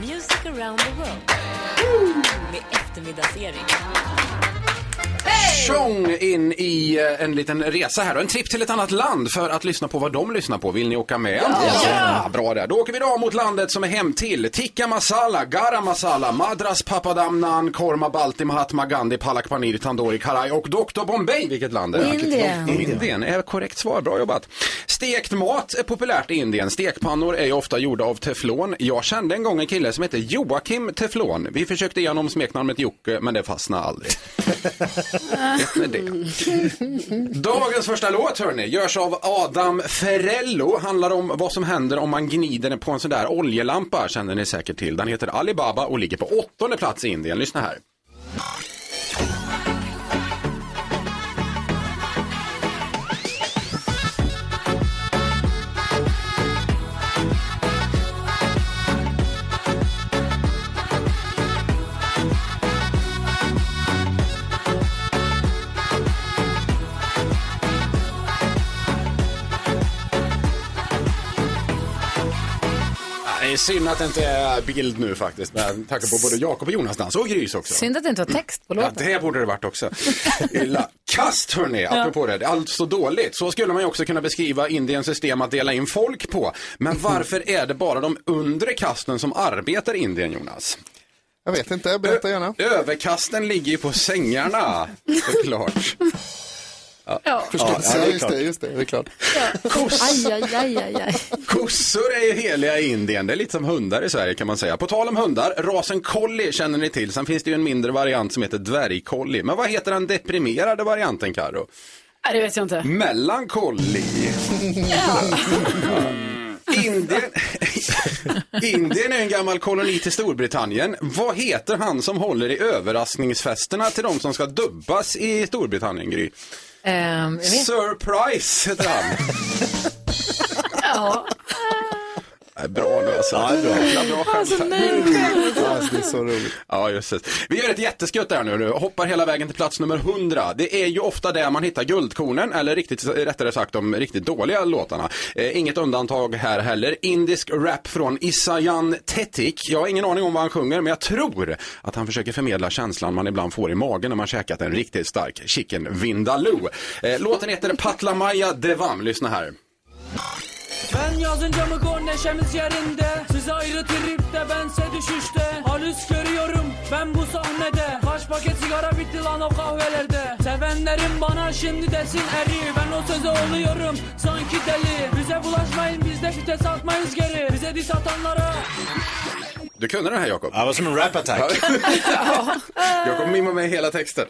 Music 0.00 0.46
around 0.46 0.78
the 0.78 0.90
world. 0.90 1.32
Med 2.52 2.60
eftermiddagsserie. 2.70 3.64
Tjong 5.66 6.16
in 6.20 6.52
i 6.52 6.96
eh, 6.96 7.24
en 7.24 7.34
liten 7.34 7.62
resa 7.62 8.02
här 8.02 8.14
och 8.14 8.20
en 8.20 8.26
tripp 8.26 8.50
till 8.50 8.62
ett 8.62 8.70
annat 8.70 8.90
land 8.90 9.30
för 9.30 9.48
att 9.48 9.64
lyssna 9.64 9.88
på 9.88 9.98
vad 9.98 10.12
de 10.12 10.32
lyssnar 10.32 10.58
på. 10.58 10.70
Vill 10.70 10.88
ni 10.88 10.96
åka 10.96 11.18
med? 11.18 11.42
Ja! 11.84 12.30
Bra 12.32 12.54
där. 12.54 12.66
Då 12.66 12.74
åker 12.74 12.92
vi 12.92 12.98
då 12.98 13.18
mot 13.18 13.34
landet 13.34 13.70
som 13.70 13.84
är 13.84 13.88
hem 13.88 14.12
till 14.12 14.50
tikka 14.52 14.86
masala, 14.86 15.44
garam 15.44 15.84
masala, 15.84 16.32
madras 16.32 16.82
papadam 16.82 17.40
naan, 17.40 17.72
korma 17.72 18.10
balti, 18.10 18.44
mahatma 18.44 18.86
gandhi, 18.86 19.18
palak 19.18 19.48
panir, 19.48 19.78
tandoori 19.78 20.18
karai 20.18 20.50
och 20.50 20.70
Dr 20.70 21.04
Bombay. 21.04 21.48
Vilket 21.48 21.72
land 21.72 21.94
är 21.94 22.04
det? 22.04 22.14
Indien. 22.14 22.68
Indien 22.68 23.22
är 23.22 23.42
korrekt 23.42 23.78
svar. 23.78 24.00
Bra 24.00 24.18
jobbat. 24.18 24.48
Stekt 24.86 25.32
mat 25.32 25.74
är 25.74 25.82
populärt 25.82 26.30
i 26.30 26.34
Indien. 26.34 26.70
Stekpannor 26.70 27.36
är 27.36 27.46
ju 27.46 27.52
ofta 27.52 27.78
gjorda 27.78 28.04
av 28.04 28.14
teflon. 28.14 28.74
Jag 28.78 29.04
kände 29.04 29.34
en 29.34 29.42
gång 29.42 29.60
en 29.60 29.66
kille 29.66 29.92
som 29.92 30.02
hette 30.02 30.18
Joakim 30.18 30.92
Teflon. 30.94 31.48
Vi 31.52 31.66
försökte 31.66 32.00
ge 32.00 32.08
honom 32.08 32.28
smeknamnet 32.28 32.78
Jocke, 32.78 33.18
men 33.20 33.34
det 33.34 33.42
fastnade 33.42 33.82
aldrig. 33.82 34.12
Med 35.74 35.90
det? 35.90 37.40
Dagens 37.40 37.86
första 37.86 38.10
låt 38.10 38.38
hörni, 38.38 38.66
görs 38.66 38.96
av 38.96 39.18
Adam 39.22 39.82
Ferrello. 39.86 40.78
Handlar 40.78 41.10
om 41.10 41.32
vad 41.34 41.52
som 41.52 41.64
händer 41.64 41.98
om 41.98 42.10
man 42.10 42.28
gnider 42.28 42.76
på 42.76 42.92
en 42.92 43.00
sån 43.00 43.10
där 43.10 43.26
oljelampa, 43.26 44.08
känner 44.08 44.34
ni 44.34 44.46
säkert 44.46 44.78
till. 44.78 44.96
Den 44.96 45.08
heter 45.08 45.26
Alibaba 45.26 45.86
och 45.86 45.98
ligger 45.98 46.16
på 46.16 46.26
åttonde 46.26 46.76
plats 46.76 47.04
i 47.04 47.08
Indien. 47.08 47.38
Lyssna 47.38 47.60
här. 47.60 47.78
Synd 73.68 73.88
att 73.88 73.98
det 73.98 74.04
inte 74.04 74.24
är 74.24 74.62
bild 74.62 74.98
nu 74.98 75.14
faktiskt, 75.14 75.54
med 75.54 75.88
tanke 75.88 76.10
på 76.10 76.18
både 76.22 76.36
Jakob 76.36 76.68
och 76.68 76.74
Jonas 76.74 76.96
dans 76.96 77.16
och 77.16 77.28
Grys 77.28 77.54
också. 77.54 77.74
Synd 77.74 77.96
att 77.96 78.02
det 78.02 78.08
inte 78.08 78.24
var 78.24 78.32
text 78.32 78.68
på 78.68 78.74
Ja, 78.74 78.80
låten. 78.80 79.06
det 79.06 79.22
borde 79.22 79.40
det 79.40 79.46
varit 79.46 79.64
också. 79.64 79.90
Illa. 80.50 80.88
Kast 81.12 81.52
hörni, 81.52 81.86
apropå 81.86 82.26
det. 82.26 82.38
Det 82.38 82.44
är 82.44 82.48
Allt 82.48 82.68
så 82.68 82.84
dåligt. 82.86 83.36
Så 83.36 83.50
skulle 83.52 83.72
man 83.72 83.82
ju 83.82 83.86
också 83.88 84.04
kunna 84.04 84.20
beskriva 84.20 84.68
Indiens 84.68 85.06
system 85.06 85.40
att 85.42 85.50
dela 85.50 85.72
in 85.72 85.86
folk 85.86 86.30
på. 86.30 86.52
Men 86.78 86.98
varför 86.98 87.48
är 87.50 87.66
det 87.66 87.74
bara 87.74 88.00
de 88.00 88.16
undre 88.26 88.72
kasten 88.72 89.18
som 89.18 89.32
arbetar 89.32 89.94
i 89.94 89.98
Indien, 89.98 90.32
Jonas? 90.32 90.78
Jag 91.44 91.52
vet 91.52 91.70
inte, 91.70 91.98
berätta 91.98 92.30
gärna. 92.30 92.54
Överkasten 92.58 93.48
ligger 93.48 93.72
ju 93.72 93.78
på 93.78 93.92
sängarna, 93.92 94.88
såklart. 95.26 95.96
Ja, 97.08 97.20
Ja. 97.24 97.44
förstås. 97.50 97.92
Ja, 97.94 98.06
just 98.06 98.28
det, 98.28 98.40
just 98.40 98.60
det, 98.60 98.68
det 98.68 98.80
är 98.80 98.84
klart. 98.84 99.06
Aj, 100.00 100.32
aj, 100.32 100.42
aj, 100.54 100.76
aj, 100.78 100.94
aj. 101.02 101.14
Kossor 101.46 102.14
är 102.22 102.26
ju 102.26 102.32
heliga 102.32 102.78
i 102.78 102.88
Indien. 102.90 103.26
Det 103.26 103.32
är 103.32 103.36
lite 103.36 103.52
som 103.52 103.64
hundar 103.64 104.02
i 104.02 104.10
Sverige 104.10 104.34
kan 104.34 104.46
man 104.46 104.56
säga. 104.56 104.76
På 104.76 104.86
tal 104.86 105.08
om 105.08 105.16
hundar, 105.16 105.54
rasen 105.58 106.00
collie 106.00 106.52
känner 106.52 106.78
ni 106.78 106.90
till. 106.90 107.12
Sen 107.12 107.26
finns 107.26 107.42
det 107.42 107.50
ju 107.50 107.54
en 107.54 107.62
mindre 107.62 107.92
variant 107.92 108.32
som 108.32 108.42
heter 108.42 108.58
dvärgcollie. 108.58 109.42
Men 109.42 109.56
vad 109.56 109.70
heter 109.70 109.92
den 109.92 110.06
deprimerade 110.06 110.84
varianten, 110.84 111.34
Karo? 111.34 111.66
Nej, 112.24 112.34
det 112.34 112.40
vet 112.40 112.56
jag 112.56 112.64
inte. 112.64 112.82
Melancholy. 112.84 114.02
Indien, 116.76 117.22
Indien 118.62 119.12
är 119.12 119.18
en 119.20 119.28
gammal 119.28 119.58
koloni 119.58 119.98
till 119.98 120.12
Storbritannien. 120.12 120.96
Vad 121.00 121.36
heter 121.36 121.76
han 121.76 122.02
som 122.02 122.16
håller 122.16 122.48
i 122.50 122.58
överraskningsfesterna 122.58 123.90
till 123.90 124.02
de 124.04 124.20
som 124.20 124.34
ska 124.34 124.46
dubbas 124.46 125.16
i 125.16 125.46
Storbritannien, 125.46 126.10
Gry? 126.10 126.30
Vet. 127.36 127.66
Surprise 127.66 128.70
heter 128.70 128.88
han. 128.88 129.16
Ja. 130.82 131.26
Nej, 132.74 132.82
Bra 132.82 133.02
nu 133.02 133.16
alltså. 133.16 133.36
Ja, 133.36 133.48
bra. 133.62 134.16
bra 134.16 134.24
skämt. 134.24 134.36
Alltså, 134.36 134.64
nej, 134.64 135.02
Alltså, 135.68 135.94
det 135.94 135.98
är 135.98 136.02
så 136.02 136.24
roligt. 136.24 136.52
Ja, 136.68 136.90
just 136.90 137.10
det. 137.10 137.18
Vi 137.48 137.62
gör 137.62 137.70
ett 137.70 137.78
jätteskutt 137.78 138.28
där 138.28 138.44
nu. 138.44 138.68
Hoppar 138.68 139.06
hela 139.06 139.26
vägen 139.26 139.48
till 139.48 139.56
plats 139.56 139.80
nummer 139.80 139.96
100. 139.96 140.54
Det 140.56 140.82
är 140.82 140.86
ju 140.86 141.00
ofta 141.00 141.32
där 141.32 141.50
man 141.50 141.62
hittar 141.62 141.84
guldkornen, 141.84 142.52
eller 142.52 142.76
riktigt, 142.76 143.06
rättare 143.06 143.52
sagt 143.52 143.72
de 143.72 143.94
riktigt 143.96 144.24
dåliga 144.24 144.64
låtarna. 144.64 145.08
Eh, 145.34 145.58
inget 145.58 145.78
undantag 145.78 146.34
här 146.34 146.60
heller. 146.60 146.96
Indisk 147.02 147.50
rap 147.50 147.86
från 147.88 148.18
Isayan 148.20 148.96
Tetik. 149.04 149.60
Jag 149.70 149.80
har 149.80 149.86
ingen 149.86 150.04
aning 150.04 150.24
om 150.24 150.32
vad 150.32 150.40
han 150.40 150.50
sjunger, 150.50 150.80
men 150.80 150.90
jag 150.90 151.00
tror 151.00 151.56
att 151.82 151.94
han 151.94 152.06
försöker 152.06 152.32
förmedla 152.32 152.70
känslan 152.70 153.14
man 153.14 153.26
ibland 153.26 153.52
får 153.54 153.70
i 153.70 153.74
magen 153.74 154.08
när 154.10 154.16
man 154.16 154.26
käkat 154.26 154.62
en 154.62 154.72
riktigt 154.72 155.08
stark 155.08 155.42
chicken 155.46 155.88
vindaloo. 155.90 156.68
Eh, 157.02 157.20
låten 157.20 157.48
heter 157.48 157.74
Patlamaya 157.74 158.52
Devam. 158.52 159.00
Lyssna 159.00 159.28
här. 159.28 159.52
Ben 160.94 161.18
yazınca 161.18 161.66
mı 161.66 161.76
gol 161.76 162.00
neşemiz 162.00 162.54
yerinde. 162.54 163.24
Siz 163.32 163.48
ayrı 163.48 163.86
tripte 163.86 164.48
bense 164.50 164.82
düşüşte. 164.96 165.62
Halüs 165.66 166.08
görüyorum 166.08 166.64
ben 166.92 167.14
bu 167.14 167.26
sahnede. 167.26 168.00
Kaç 168.04 168.28
paket 168.28 168.56
sigara 168.56 168.90
bitti 168.98 169.24
lan 169.24 169.40
o 169.40 169.48
kahvelerde. 169.48 170.36
Sevenlerim 170.42 171.20
bana 171.20 171.52
şimdi 171.52 171.90
desin 171.92 172.22
eri. 172.42 172.72
Ben 172.76 172.92
o 172.96 173.02
söze 173.06 173.28
oluyorum 173.28 173.98
sanki 174.16 174.56
deli. 174.66 175.20
Bize 175.22 175.42
bulaşmayın 175.44 176.02
biz 176.04 176.22
de 176.22 176.32
fites 176.32 176.66
atmayız 176.66 177.14
geri. 177.14 177.48
Bize 177.52 177.74
dis 177.74 177.90
atanlara 177.94 178.54
Du 179.80 179.88
kunde 179.88 180.10
den 180.10 180.20
här 180.20 180.28
Jakob? 180.28 180.50
Ja, 180.54 180.60
det 180.60 180.66
var 180.66 180.72
som 180.72 180.86
en 180.86 180.96
rap 180.96 181.16
attack. 181.16 181.52
Jakob 183.06 183.28
mimmar 183.28 183.52
med 183.52 183.68
hela 183.68 183.90
texten. 183.90 184.26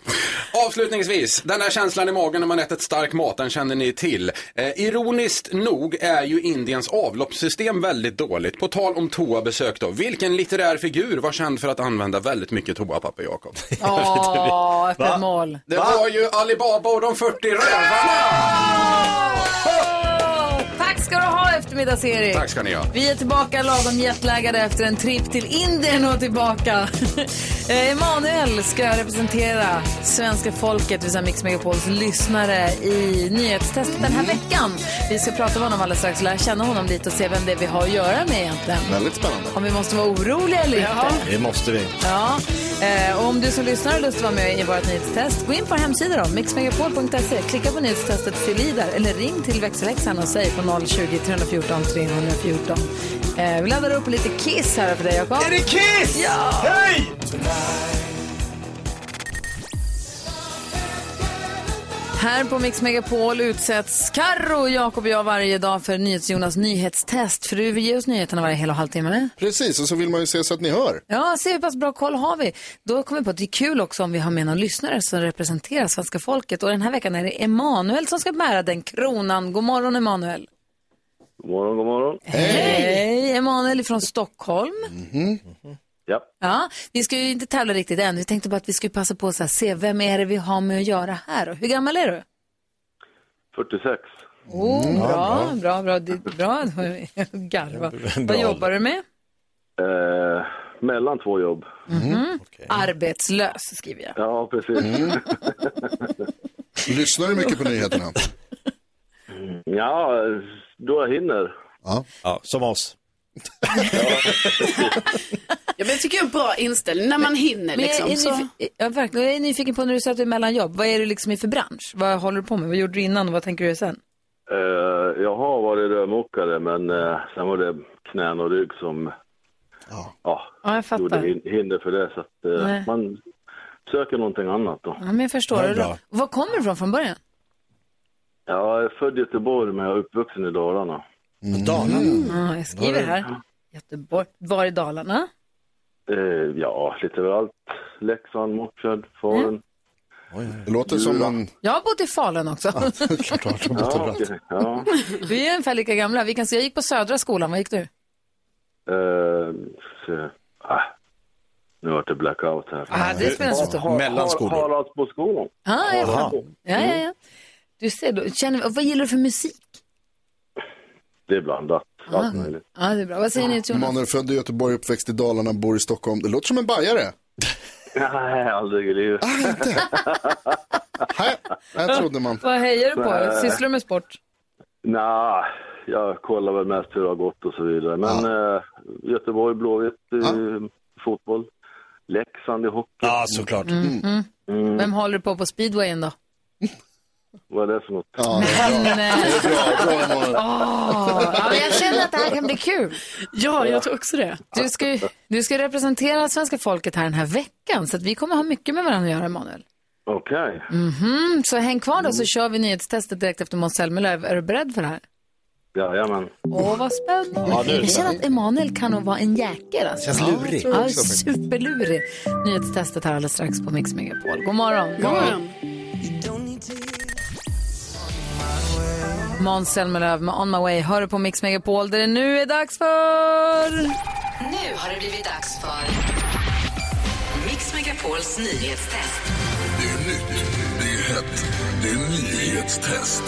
Avslutningsvis, 0.67 1.43
den 1.43 1.61
här 1.61 1.71
känslan 1.71 2.09
i 2.09 2.13
magen 2.13 2.41
när 2.41 2.49
man 2.49 2.59
ätit 2.59 2.83
stark 2.83 3.13
mat, 3.13 3.37
den 3.37 3.51
känner 3.51 3.75
ni 3.75 3.93
till. 3.93 4.33
Eh, 4.55 4.81
ironiskt 4.81 5.53
nog 5.53 5.97
är 6.01 6.23
ju 6.23 6.41
Indiens 6.41 6.89
avloppssystem 6.89 7.81
väldigt 7.81 8.19
dåligt. 8.19 8.59
På 8.61 8.69
tal 8.69 8.95
om 8.97 9.09
toabesök 9.09 9.81
då, 9.81 9.91
vilken 9.91 10.37
litterär 10.37 10.77
figur 10.77 11.19
var 11.19 11.33
känd 11.33 11.61
för 11.61 11.69
att 11.69 11.81
använda 11.81 12.21
väldigt 12.21 12.51
mycket 12.51 12.77
toapapper, 12.77 13.23
Jakob? 13.23 13.57
Åh, 13.83 14.91
öppet 14.91 15.21
mål. 15.21 15.59
Det 15.67 15.77
var 15.77 16.09
ju 16.09 16.29
Alibaba 16.33 16.91
och 16.91 17.01
de 17.01 17.17
40 17.17 17.49
rövarna! 17.49 18.79
Ska 21.09 21.17
du 21.17 21.27
ha 21.27 21.51
eftermiddags-Erik. 21.59 22.35
Tack 22.35 22.51
ska 22.51 22.63
ni 22.63 22.75
ha. 22.75 22.85
Vi 22.93 23.11
är 23.11 23.15
tillbaka 23.15 23.63
lagom 23.63 23.99
jetlaggade 23.99 24.59
efter 24.59 24.85
en 24.85 24.97
tripp 24.97 25.33
till 25.33 25.45
Indien 25.45 26.05
och 26.05 26.21
tillbaka. 26.21 26.89
Eh, 27.69 27.91
Emanuel 27.91 28.63
ska 28.65 28.97
representera 28.97 29.83
svenska 30.03 30.53
folket, 30.53 31.11
säga 31.11 31.23
Mix 31.23 31.45
Megapols 31.45 31.87
lyssnare 31.87 32.71
i 32.83 33.29
nyhetstestet 33.31 34.03
den 34.03 34.13
här 34.13 34.27
veckan. 34.27 34.73
Vi 35.11 35.19
ska 35.19 35.31
prata 35.31 35.55
med 35.55 35.63
honom 35.63 35.81
alldeles 35.81 35.99
strax 35.99 36.23
lära 36.23 36.39
känna 36.39 36.65
honom 36.65 36.87
lite 36.87 37.09
och 37.09 37.15
se 37.15 37.29
vem 37.29 37.47
det 37.47 37.53
är 37.53 37.57
vi 37.57 37.67
har 37.67 37.83
att 37.83 37.93
göra 37.93 38.25
med 38.29 38.41
egentligen. 38.41 38.79
Väldigt 38.91 39.15
spännande. 39.15 39.49
Om 39.55 39.63
vi 39.63 39.71
måste 39.71 39.97
vara 39.97 40.09
oroliga 40.09 40.61
eller 40.61 40.79
inte. 40.79 41.31
Det 41.31 41.39
måste 41.39 41.71
vi. 41.71 41.87
Ja, 42.03 42.39
eh, 42.83 43.29
om 43.29 43.41
du 43.41 43.51
som 43.51 43.65
lyssnar 43.65 43.93
har 43.93 44.01
lust 44.01 44.17
att 44.17 44.23
vara 44.23 44.35
med 44.35 44.59
i 44.59 44.63
vårt 44.63 44.87
nyhetstest, 44.87 45.47
gå 45.47 45.53
in 45.53 45.61
på 45.65 45.67
vår 45.71 45.77
hemsida 45.77 46.25
då, 46.25 46.35
mixmegapol.se, 46.35 47.43
klicka 47.49 47.71
på 47.71 47.81
nyhetstestet, 47.81 48.35
fyll 48.35 48.61
i 48.61 48.73
där, 48.73 48.89
eller 48.95 49.15
ring 49.15 49.43
till 49.43 49.61
växelläxan 49.61 50.19
och 50.19 50.29
säg 50.29 50.51
på 50.51 50.87
020 50.87 51.19
314 51.19 51.83
314. 51.83 52.79
Eh, 53.39 53.63
vi 53.63 53.71
laddar 53.71 53.91
upp 53.91 54.09
lite 54.09 54.29
Kiss 54.29 54.77
här 54.77 54.95
för 54.95 55.05
dig, 55.05 55.15
Jakob. 55.17 55.39
Är 55.47 55.51
det 55.51 55.59
Kiss? 55.59 56.23
Ja! 56.23 56.51
Hej! 56.65 57.13
Här 62.21 62.45
på 62.45 62.59
Mix 62.59 62.83
Megapol 62.83 63.41
utsätts 63.41 64.11
Karro, 64.11 64.69
Jakob 64.69 65.05
och 65.05 65.11
jag 65.11 65.25
varje 65.25 65.59
dag 65.59 65.83
för 65.83 65.99
NyhetsJonas 65.99 66.57
nyhetstest. 66.57 67.47
För 67.47 67.57
du 67.57 67.73
vill 67.73 67.85
ge 67.85 67.97
oss 67.97 68.07
nyheterna 68.07 68.43
varje 68.43 68.55
hel 68.55 68.71
och 68.71 68.77
halvtimme. 68.77 69.29
Precis, 69.39 69.81
och 69.81 69.89
så 69.89 69.97
vill 69.97 70.09
man 70.09 70.21
ju 70.21 70.27
se 70.27 70.45
så 70.45 70.55
att 70.55 70.61
ni 70.61 70.71
hör. 70.71 71.01
Ja, 71.07 71.37
se 71.39 71.53
hur 71.53 71.59
pass 71.59 71.77
bra 71.77 71.93
koll 71.93 72.15
har 72.15 72.37
vi. 72.37 72.53
Då 72.85 73.03
kommer 73.03 73.21
vi 73.21 73.25
på 73.25 73.31
att 73.31 73.37
det 73.37 73.45
är 73.45 73.47
kul 73.47 73.81
också 73.81 74.03
om 74.05 74.13
vi 74.13 74.19
har 74.19 74.31
med 74.31 74.47
någon 74.47 74.59
lyssnare 74.59 75.03
som 75.03 75.21
representerar 75.21 75.87
svenska 75.87 76.19
folket. 76.19 76.63
Och 76.63 76.69
den 76.69 76.83
här 76.83 76.91
veckan 76.91 77.15
är 77.15 77.25
det 77.25 77.43
Emanuel 77.43 78.07
som 78.07 78.19
ska 78.19 78.33
bära 78.33 78.63
den 78.63 78.83
kronan. 78.83 79.53
God 79.53 79.65
morgon 79.65 79.97
Emanuel. 79.97 80.49
God 81.43 81.51
morgon, 81.51 81.77
god 81.77 81.87
morgon. 81.87 82.19
Hej! 82.25 83.33
Emanuel 83.33 83.85
från 83.85 84.01
Stockholm. 84.01 84.75
Ja. 86.09 86.25
Ja, 86.41 86.69
vi 86.93 87.03
ska 87.03 87.17
ju 87.17 87.31
inte 87.31 87.47
tävla 87.47 87.75
riktigt 87.75 88.01
än. 88.01 88.17
Vi 88.17 88.25
tänkte 88.25 88.49
bara 88.49 88.57
att 88.57 88.69
vi 88.69 88.73
skulle 88.73 88.91
passa 88.91 89.15
på 89.15 89.29
att 89.29 89.51
se 89.51 89.75
vem 89.75 90.01
är 90.01 90.19
det 90.19 90.25
vi 90.25 90.37
har 90.37 90.61
med 90.61 90.79
att 90.79 90.87
göra 90.87 91.19
här. 91.27 91.47
då? 91.47 91.53
Hur 91.53 91.69
gammal 91.69 91.97
är 91.97 92.07
du? 92.13 92.23
46. 93.57 94.03
Oh, 94.51 95.09
bra, 95.09 95.51
bra, 95.63 95.83
bra, 95.83 95.99
Det 95.99 96.13
är 96.13 96.37
bra. 96.37 96.65
Garva. 97.33 97.93
Vad 98.29 98.41
jobbar 98.41 98.71
du 98.71 98.79
med? 98.79 99.03
Eh, 99.81 100.47
mellan 100.81 101.19
två 101.19 101.41
jobb. 101.41 101.65
Mhm. 101.87 102.39
Arbetslös 102.69 103.63
skriver 103.77 104.03
jag. 104.03 104.13
Ja, 104.17 104.47
precis. 104.47 104.79
Mm. 104.79 105.11
Lyssnar 106.99 107.29
du 107.29 107.35
mycket 107.35 107.59
på 107.59 107.65
nyheterna? 107.65 108.05
Ja, 109.65 110.11
då 110.77 110.93
jag 111.07 111.15
hinner. 111.15 111.55
Ja. 111.85 112.05
ja, 112.23 112.41
som 112.43 112.63
oss. 112.63 112.97
Ja, 115.81 115.85
men 115.85 115.91
jag 115.93 116.01
tycker 116.01 116.17
jag 116.17 116.23
är 116.23 116.27
en 116.27 116.33
bra 116.33 116.55
inställning 116.59 117.09
när 117.09 117.19
man 117.19 117.35
hinner 117.35 117.77
Men 117.77 117.87
jag, 117.87 118.09
liksom. 118.09 118.33
är 118.33 118.37
Så. 118.37 118.49
jag, 118.79 118.91
verkligen, 118.95 119.27
jag 119.27 119.37
är 119.37 119.41
nyfiken 119.41 119.75
på 119.75 119.85
när 119.85 119.95
du 119.95 120.01
säger 120.01 120.13
att 120.13 120.17
du 120.17 120.23
är 120.23 120.27
mellan 120.27 120.55
jobb. 120.55 120.77
Vad 120.77 120.87
är 120.87 120.99
du 120.99 121.07
liksom 121.07 121.33
i 121.33 121.37
för 121.37 121.49
bransch? 121.49 121.93
Vad 121.95 122.21
håller 122.21 122.41
du 122.41 122.47
på 122.47 122.57
med? 122.57 122.69
Vad 122.69 122.77
gjorde 122.77 122.93
du 122.93 123.01
innan 123.03 123.27
och 123.27 123.33
vad 123.33 123.43
tänker 123.43 123.65
du 123.65 123.75
sen? 123.77 124.01
Eh, 124.51 125.23
jag 125.23 125.37
har 125.37 125.63
varit 125.63 125.91
rörmokare, 125.91 126.59
men 126.59 126.91
eh, 126.91 127.19
sen 127.35 127.47
var 127.47 127.57
det 127.57 127.75
knän 128.13 128.41
och 128.41 128.51
rygg 128.51 128.75
som 128.81 129.13
ja. 129.91 130.15
Ja, 130.23 130.75
jag 130.75 130.85
fattar. 130.87 131.03
gjorde 131.03 131.19
hin- 131.19 131.41
hinder 131.45 131.79
för 131.79 131.91
det. 131.93 132.11
Så 132.15 132.21
att, 132.21 132.45
eh, 132.45 132.87
man 132.87 133.19
söker 133.91 134.19
någonting 134.19 134.49
annat 134.49 134.79
då. 134.83 134.97
Ja, 135.01 135.07
men 135.07 135.21
jag 135.21 135.31
förstår. 135.31 135.63
Ja, 135.65 135.75
det. 135.75 135.99
Var 136.09 136.27
kommer 136.27 136.53
du 136.53 136.61
ifrån 136.61 136.77
från 136.77 136.93
början? 136.93 137.17
Jag 138.45 138.85
är 138.85 138.89
född 138.89 139.17
i 139.17 139.21
Göteborg, 139.21 139.73
men 139.73 139.85
jag 139.87 139.95
är 139.95 140.01
uppvuxen 140.01 140.45
i 140.45 140.51
Dalarna. 140.51 141.05
Dalarna? 141.67 142.49
Ja, 142.49 142.57
jag 142.57 142.67
skriver 142.67 143.03
här. 143.03 143.25
Göteborg. 143.73 144.27
Var 144.39 144.65
i 144.65 144.71
Dalarna? 144.71 145.29
Eh, 146.11 146.17
ja, 146.61 146.97
lite 147.03 147.17
överallt. 147.21 147.51
Leksand, 148.01 148.55
Mockfjärd, 148.55 149.07
Falun. 149.21 149.63
Det 150.67 150.71
låter 150.73 150.97
som 150.97 151.19
man... 151.19 151.47
Jag 151.61 151.73
har 151.73 151.81
bott 151.81 152.01
i 152.01 152.07
Falun 152.07 152.49
också. 152.49 152.73
Klart, 153.39 153.63
du 153.69 153.75
Ja, 153.79 154.11
okej. 154.15 154.41
ja. 154.49 154.85
Vi 155.29 155.49
är 155.49 155.53
ungefär 155.53 155.75
lika 155.75 155.95
gamla. 155.95 156.25
Vi 156.25 156.35
kan 156.35 156.47
se, 156.47 156.57
jag 156.57 156.63
gick 156.63 156.75
på 156.75 156.83
Södra 156.83 157.19
skolan. 157.19 157.51
Vad 157.51 157.59
gick 157.59 157.71
du? 157.71 157.79
Eh, 157.79 159.53
så, 160.07 160.31
ah, 160.59 160.81
nu 161.81 161.91
vart 161.91 162.07
det 162.09 162.15
blackout 162.15 162.67
här. 162.71 162.87
Ah, 162.91 163.15
det 163.19 163.31
spelar 163.31 163.63
inte 163.65 163.79
roll. 163.79 163.99
Mellanskolor. 163.99 164.51
Haraldsboskolan. 164.63 165.49
Ah. 165.65 165.95
Ja, 165.95 166.33
ja, 166.63 166.95
ja. 166.97 167.15
Du 167.81 167.91
ser, 167.91 168.13
då, 168.13 168.29
känner, 168.31 168.61
vad 168.63 168.85
gillar 168.85 169.05
du 169.05 169.09
för 169.09 169.17
musik? 169.17 169.65
Det 171.29 171.35
är 171.35 171.41
blandat. 171.41 171.83
Allt 172.13 172.35
möjligt. 172.37 172.63
Ja, 172.79 172.95
det 172.95 173.03
är 173.03 173.07
bra. 173.07 173.19
Vad 173.19 173.33
säger 173.33 173.49
ni 173.49 173.63
till 173.63 173.75
Jonas? 173.75 173.89
Emanuel 173.89 174.07
född 174.07 174.31
i 174.31 174.35
Göteborg, 174.35 174.75
uppväxt 174.75 175.09
i 175.09 175.13
Dalarna, 175.13 175.53
bor 175.53 175.77
i 175.77 175.81
Stockholm. 175.81 176.21
Det 176.21 176.29
låter 176.29 176.47
som 176.47 176.59
en 176.59 176.67
bajare. 176.67 177.13
Nej, 177.95 178.49
aldrig 178.51 178.89
i 178.89 178.95
livet. 178.95 179.21
Här 181.75 181.99
trodde 181.99 182.21
man. 182.21 182.39
Vad 182.43 182.59
hejar 182.61 182.91
du 182.91 182.97
på? 183.03 183.11
Nej. 183.11 183.33
Sysslar 183.41 183.69
du 183.69 183.73
med 183.73 183.83
sport? 183.83 184.15
Nej, 184.83 185.45
jag 185.87 186.23
kollar 186.23 186.53
väl 186.53 186.67
mest 186.67 186.89
hur 186.93 187.03
det 187.03 187.09
har 187.09 187.15
gått 187.15 187.45
och 187.45 187.55
så 187.55 187.65
vidare. 187.65 187.97
Men 187.97 188.25
eh, 188.25 188.63
Göteborg, 189.03 189.55
Blåvitt 189.55 189.95
i 190.13 190.69
fotboll. 191.05 191.45
Leksand 192.09 192.65
i 192.65 192.69
hockey. 192.69 192.91
Ja, 193.01 193.25
såklart. 193.27 193.67
Mm. 193.71 194.01
Mm. 194.05 194.23
Mm. 194.49 194.77
Vem 194.77 194.93
håller 194.93 195.19
du 195.19 195.23
på 195.23 195.37
på 195.37 195.47
speedwayen 195.47 196.01
då? 196.01 196.11
Vad 197.51 197.71
är 197.71 197.75
det 197.75 197.81
för 197.87 197.93
något? 197.93 198.07
Ja, 198.17 198.43
Men, 198.83 198.87
eh, 198.99 199.15
bra, 199.43 199.85
bra, 199.85 200.33
ja, 200.33 201.47
men 201.51 201.59
jag 201.59 201.75
känner 201.75 202.05
att 202.05 202.11
det 202.13 202.17
här 202.17 202.31
kan 202.35 202.47
bli 202.47 202.57
kul. 202.57 202.95
Ja, 203.33 203.67
jag 203.67 203.83
tror 203.83 203.95
också 203.95 204.17
det. 204.17 204.39
Du 204.55 204.69
ska, 204.69 204.89
ju- 204.89 205.01
du 205.29 205.43
ska 205.43 205.59
representera 205.59 206.29
svenska 206.29 206.59
folket 206.59 206.97
här 206.97 207.05
den 207.05 207.15
här 207.15 207.27
veckan, 207.27 207.87
så 207.87 207.97
att 207.97 208.03
vi 208.03 208.15
kommer 208.15 208.37
ha 208.37 208.43
mycket 208.43 208.75
med 208.75 208.85
varandra 208.85 209.09
att 209.11 209.17
göra, 209.17 209.25
Emanuel. 209.27 209.65
Okej. 210.11 210.63
Mhm, 210.71 211.43
Så 211.47 211.57
häng 211.57 211.81
kvar 211.81 212.03
då 212.03 212.13
så 212.13 212.25
kör 212.25 212.49
vi 212.49 212.59
nyhetstestet 212.59 213.21
direkt 213.21 213.41
efter 213.41 213.57
Måns 213.57 213.75
Zelmerlöw. 213.75 214.25
Är 214.27 214.35
du 214.35 214.43
beredd 214.43 214.75
för 214.75 214.83
det 214.83 214.89
här? 214.89 215.01
Jajamän. 215.77 216.29
Åh, 216.49 216.77
vad 216.79 216.93
spännande. 216.93 217.51
Ja, 217.51 217.63
nu 217.67 217.73
är 217.73 217.77
det 217.77 217.83
jag 217.83 217.91
känner 217.91 218.11
att 218.11 218.25
Emanuel 218.25 218.77
kan 218.77 218.91
nog 218.91 219.03
vara 219.03 219.19
en 219.19 219.35
jäkel. 219.37 219.87
Alltså. 219.87 220.05
Känns 220.07 220.21
lurig. 220.21 220.63
Ja, 220.65 220.81
också 220.85 221.05
superlurig. 221.05 222.01
Nyhetstestet 222.47 223.05
här 223.05 223.15
alldeles 223.15 223.33
strax 223.33 223.61
på 223.65 223.71
Mix 223.71 223.95
Megapol. 223.95 224.45
God 224.45 224.55
morgon. 224.55 224.89
God 225.03 225.11
morgon. 225.11 225.49
Måns 229.41 229.69
Zelmerlöw 229.69 230.23
med 230.23 230.35
On 230.35 230.51
My 230.51 230.59
Way 230.59 230.81
hör 230.81 231.07
på 231.07 231.19
Mix 231.19 231.43
Megapol 231.43 231.91
där 231.91 231.99
det 231.99 232.07
nu 232.07 232.39
är 232.39 232.47
dags 232.47 232.79
för... 232.79 233.71
Nu 234.41 234.77
har 234.77 234.91
det 234.91 234.99
blivit 234.99 235.25
dags 235.25 235.61
för 235.61 235.83
Mix 237.47 237.75
Megapols 237.75 238.39
nyhetstest. 238.39 239.23
Det 239.79 239.89
är 239.89 239.99
nytt, 240.09 240.45
det 240.79 240.85
är 240.85 241.15
hett, 241.15 241.47
det 241.83 241.89
är 241.89 241.95
nyhetstest. 241.95 243.23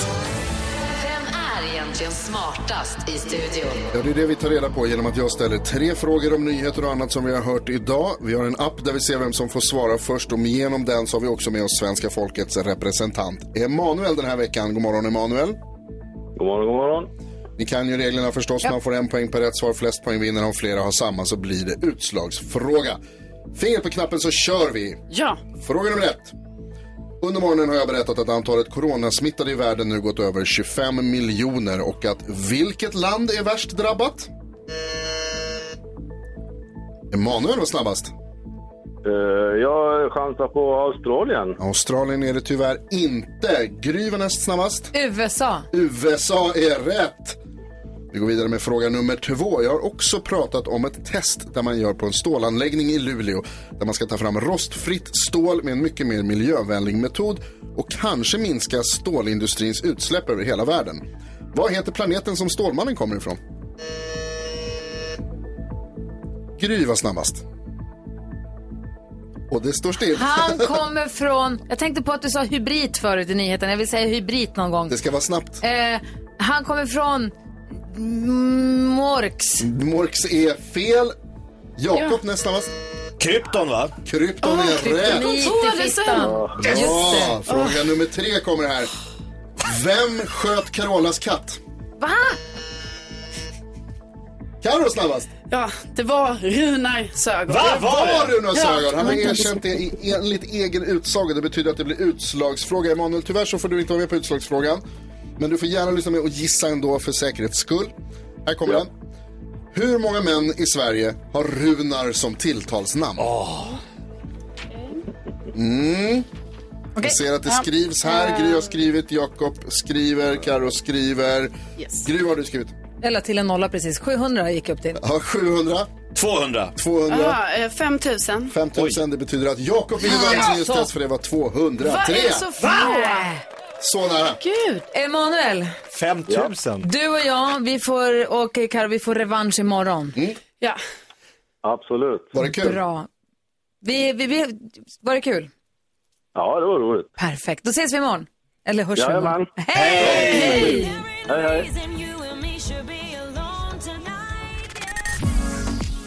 Vem 1.02 1.34
är 1.34 1.72
egentligen 1.74 2.12
smartast 2.12 3.08
i 3.08 3.18
studion? 3.18 3.70
Ja, 3.94 4.00
det 4.04 4.10
är 4.10 4.14
det 4.14 4.26
vi 4.26 4.34
tar 4.34 4.48
reda 4.48 4.70
på 4.70 4.86
genom 4.86 5.06
att 5.06 5.16
jag 5.16 5.30
ställer 5.30 5.58
tre 5.58 5.94
frågor 5.94 6.34
om 6.34 6.44
nyheter 6.44 6.84
och 6.84 6.90
annat 6.90 7.12
som 7.12 7.24
vi 7.24 7.34
har 7.34 7.42
hört 7.42 7.68
idag. 7.68 8.10
Vi 8.20 8.34
har 8.34 8.44
en 8.44 8.56
app 8.58 8.84
där 8.84 8.92
vi 8.92 9.00
ser 9.00 9.18
vem 9.18 9.32
som 9.32 9.48
får 9.48 9.60
svara 9.60 9.98
först 9.98 10.32
och 10.32 10.38
genom 10.38 10.84
den 10.84 11.06
så 11.06 11.16
har 11.16 11.22
vi 11.22 11.28
också 11.28 11.50
med 11.50 11.64
oss 11.64 11.78
svenska 11.78 12.10
folkets 12.10 12.56
representant 12.56 13.56
Emanuel 13.56 14.16
den 14.16 14.24
här 14.24 14.36
veckan. 14.36 14.74
God 14.74 14.82
morgon 14.82 15.06
Emanuel. 15.06 15.54
God 16.40 16.46
morgon, 16.46 16.66
god 16.66 16.76
morgon. 16.76 17.08
Ni 17.58 17.66
kan 17.66 17.88
ju 17.88 17.96
reglerna 17.96 18.32
förstås. 18.32 18.64
Man 18.64 18.80
får 18.80 18.94
en 18.94 19.08
poäng 19.08 19.28
per 19.28 19.40
rätt 19.40 19.56
svar. 19.56 19.72
Flest 19.72 20.04
poäng 20.04 20.20
vinner. 20.20 20.44
Om 20.44 20.52
flera 20.52 20.80
har 20.80 20.90
samma 20.90 21.24
så 21.24 21.36
blir 21.36 21.64
det 21.64 21.86
utslagsfråga. 21.86 22.98
Finger 23.54 23.78
på 23.78 23.90
knappen 23.90 24.20
så 24.20 24.30
kör 24.30 24.70
vi. 24.72 24.96
Ja. 25.10 25.38
Fråga 25.66 25.90
nummer 25.90 26.02
ett. 26.02 26.32
Under 27.22 27.40
morgonen 27.40 27.68
har 27.68 27.76
jag 27.76 27.88
berättat 27.88 28.18
att 28.18 28.28
antalet 28.28 28.70
coronasmittade 28.70 29.50
i 29.50 29.54
världen 29.54 29.88
nu 29.88 30.00
gått 30.00 30.18
över 30.18 30.44
25 30.44 31.10
miljoner 31.10 31.80
och 31.88 32.04
att 32.04 32.28
vilket 32.50 32.94
land 32.94 33.30
är 33.30 33.42
värst 33.42 33.70
drabbat? 33.70 34.28
Emanuel 37.14 37.58
var 37.58 37.66
snabbast. 37.66 38.06
Eh, 39.06 39.60
jag 39.60 40.12
chansar 40.12 40.48
på 40.48 40.74
Australien. 40.74 41.56
Australien 41.58 42.22
är 42.22 42.34
det 42.34 42.40
tyvärr 42.40 42.78
inte. 42.90 43.66
Gry 43.80 44.10
var 44.10 44.18
näst 44.18 44.42
snabbast. 44.42 44.90
USA. 44.94 45.62
USA 45.72 46.52
är 46.54 46.84
rätt. 46.84 47.36
Vi 48.12 48.18
går 48.18 48.26
vidare 48.26 48.48
med 48.48 48.60
fråga 48.60 48.88
nummer 48.88 49.16
två. 49.16 49.62
Jag 49.62 49.70
har 49.70 49.86
också 49.86 50.20
pratat 50.20 50.68
om 50.68 50.84
ett 50.84 51.04
test 51.04 51.54
där 51.54 51.62
man 51.62 51.80
gör 51.80 51.94
på 51.94 52.06
en 52.06 52.12
stålanläggning 52.12 52.86
i 52.86 52.98
Luleå. 52.98 53.42
Där 53.78 53.86
man 53.86 53.94
ska 53.94 54.06
ta 54.06 54.18
fram 54.18 54.40
rostfritt 54.40 55.16
stål 55.16 55.64
med 55.64 55.72
en 55.72 55.82
mycket 55.82 56.06
mer 56.06 56.22
miljövänlig 56.22 56.96
metod 56.96 57.40
och 57.76 57.90
kanske 57.90 58.38
minska 58.38 58.82
stålindustrins 58.82 59.82
utsläpp 59.82 60.30
över 60.30 60.44
hela 60.44 60.64
världen. 60.64 60.96
Vad 61.54 61.72
heter 61.72 61.92
planeten 61.92 62.36
som 62.36 62.48
Stålmannen 62.48 62.96
kommer 62.96 63.16
ifrån? 63.16 63.36
Gry 66.60 66.84
var 66.84 66.94
snabbast. 66.94 67.44
Och 69.50 69.62
det 69.62 69.72
står 69.72 69.92
still. 69.92 70.16
Han 70.16 70.58
kommer 70.58 71.08
från... 71.08 71.60
Jag 71.68 71.78
tänkte 71.78 72.02
på 72.02 72.12
att 72.12 72.22
du 72.22 72.30
sa 72.30 72.42
hybrid 72.42 72.96
förut 72.96 73.30
i 73.30 73.34
nyheten. 73.34 73.70
Jag 73.70 73.76
vill 73.76 73.88
säga 73.88 74.06
hybrid 74.06 74.50
någon 74.54 74.70
gång. 74.70 74.88
Det 74.88 74.96
ska 74.96 75.10
vara 75.10 75.20
snabbt. 75.20 75.64
Eh, 75.64 75.70
han 76.38 76.64
kommer 76.64 76.86
från 76.86 77.30
Morks. 78.96 79.62
Morks 79.62 80.24
är 80.24 80.72
fel. 80.72 81.12
Jakob 81.78 82.24
näst 82.24 82.42
snabbast. 82.42 82.70
Krypton 83.18 83.68
va? 83.68 83.88
Krypton 84.06 84.58
Åh, 84.58 84.66
är 84.66 84.72
rätt. 84.72 84.82
kryptonit 84.82 85.74
i 85.74 85.88
fittan. 85.88 86.30
Ja, 86.80 87.42
fråga 87.44 87.84
nummer 87.86 88.04
tre 88.04 88.40
kommer 88.44 88.68
här. 88.68 88.88
Vem 89.84 90.26
sköt 90.26 90.70
Carolas 90.70 91.18
katt? 91.18 91.58
Va? 92.00 92.08
Carro 94.62 94.90
snabbast. 94.90 95.28
Ja, 95.50 95.70
det 95.94 96.02
var 96.02 96.34
Runar 96.34 97.10
Sögaard. 97.14 97.48
det 97.48 97.80
var 97.82 98.26
Runar 98.26 98.54
Sögaard. 98.54 98.94
Han 98.94 99.06
har 99.06 99.12
Ja. 99.12 99.30
erkänt 99.30 99.62
det 99.62 99.68
i- 99.68 100.12
enligt 100.16 100.44
egen 100.44 100.82
utsago. 100.82 101.34
Det 101.34 101.42
betyder 101.42 101.70
att 101.70 101.76
det 101.76 101.84
blir 101.84 102.00
utslagsfråga. 102.00 102.92
Emanuel, 102.92 103.22
tyvärr 103.22 103.44
så 103.44 103.58
får 103.58 103.68
du 103.68 103.80
inte 103.80 103.92
vara 103.92 104.00
med 104.00 104.08
på 104.08 104.16
utslagsfrågan. 104.16 104.80
Men 105.38 105.50
du 105.50 105.58
får 105.58 105.68
gärna 105.68 105.90
lyssna 105.90 106.10
med 106.10 106.20
och 106.20 106.28
gissa 106.28 106.68
ändå 106.68 106.98
för 106.98 107.12
säkerhets 107.12 107.58
skull. 107.58 107.86
Här 108.46 108.54
kommer 108.54 108.74
den. 108.74 108.86
Hur 109.74 109.98
många 109.98 110.20
män 110.20 110.54
i 110.60 110.66
Sverige 110.66 111.14
har 111.32 111.44
Runar 111.44 112.12
som 112.12 112.34
tilltalsnamn? 112.34 113.18
Mm. 115.54 116.22
Jag 117.02 117.12
ser 117.12 117.32
att 117.32 117.42
det 117.42 117.48
Ja. 117.48 117.54
skrivs 117.62 118.04
här. 118.04 118.40
Gry 118.40 118.52
har 118.54 118.60
skrivit, 118.60 119.12
Jakob 119.12 119.56
skriver, 119.68 120.36
Karo 120.42 120.70
skriver. 120.70 121.50
Yes. 121.78 122.06
Gry, 122.06 122.18
vad 122.18 122.28
har 122.28 122.36
du 122.36 122.44
skrivit? 122.44 122.68
La 123.02 123.20
till 123.20 123.38
en 123.38 123.46
nolla 123.46 123.68
precis. 123.68 123.98
700 123.98 124.50
gick 124.50 124.68
upp 124.68 124.82
till. 124.82 124.98
Ja, 125.02 125.20
700. 125.20 125.76
200. 126.14 126.68
200. 126.84 127.16
Ja, 127.56 127.64
eh, 127.64 127.70
5 127.70 127.98
000. 128.28 128.48
5000, 128.50 129.10
det 129.10 129.16
betyder 129.16 129.50
att 129.50 129.58
Jakob 129.58 130.00
vinner 130.00 130.14
Ja, 130.16 130.28
dagens 130.30 130.46
så. 130.46 130.52
nyhetstest 130.52 130.92
för 130.92 131.00
det 131.00 131.06
var 131.06 131.18
203. 131.18 131.88
Vad 131.90 132.10
är 132.16 132.30
så 132.30 132.52
få? 132.52 132.68
Så 133.80 134.00
nära. 134.06 134.28
Gud. 134.42 134.82
Emanuel, 134.94 135.66
5000. 136.00 136.82
du 136.88 137.08
och 137.08 137.20
jag, 137.26 137.64
vi 137.64 137.78
får, 137.78 138.32
och 138.32 138.58
Karo, 138.70 138.88
vi 138.88 138.98
får 138.98 139.14
revansch 139.14 139.58
imorgon. 139.58 140.12
Ja. 140.58 140.74
Absolut. 141.62 142.30
Var 142.32 142.44
det 142.44 142.50
kul? 142.50 142.72
Bra. 142.72 143.06
Vi, 143.80 144.12
vi, 144.12 144.26
vi, 144.26 144.46
var 145.00 145.14
det 145.14 145.20
kul? 145.20 145.50
Ja, 146.34 146.60
det 146.60 146.66
var 146.66 146.78
roligt. 146.78 147.12
Perfekt. 147.12 147.64
Då 147.64 147.70
ses 147.70 147.92
vi 147.92 147.96
imorgon. 147.96 148.26
Eller 148.66 148.84
hörs 148.84 148.98
vi 148.98 149.02
imorgon. 149.02 149.46
Hej! 149.56 150.04
Hej! 150.04 150.92
Hej, 151.28 151.42
hej. 151.42 151.70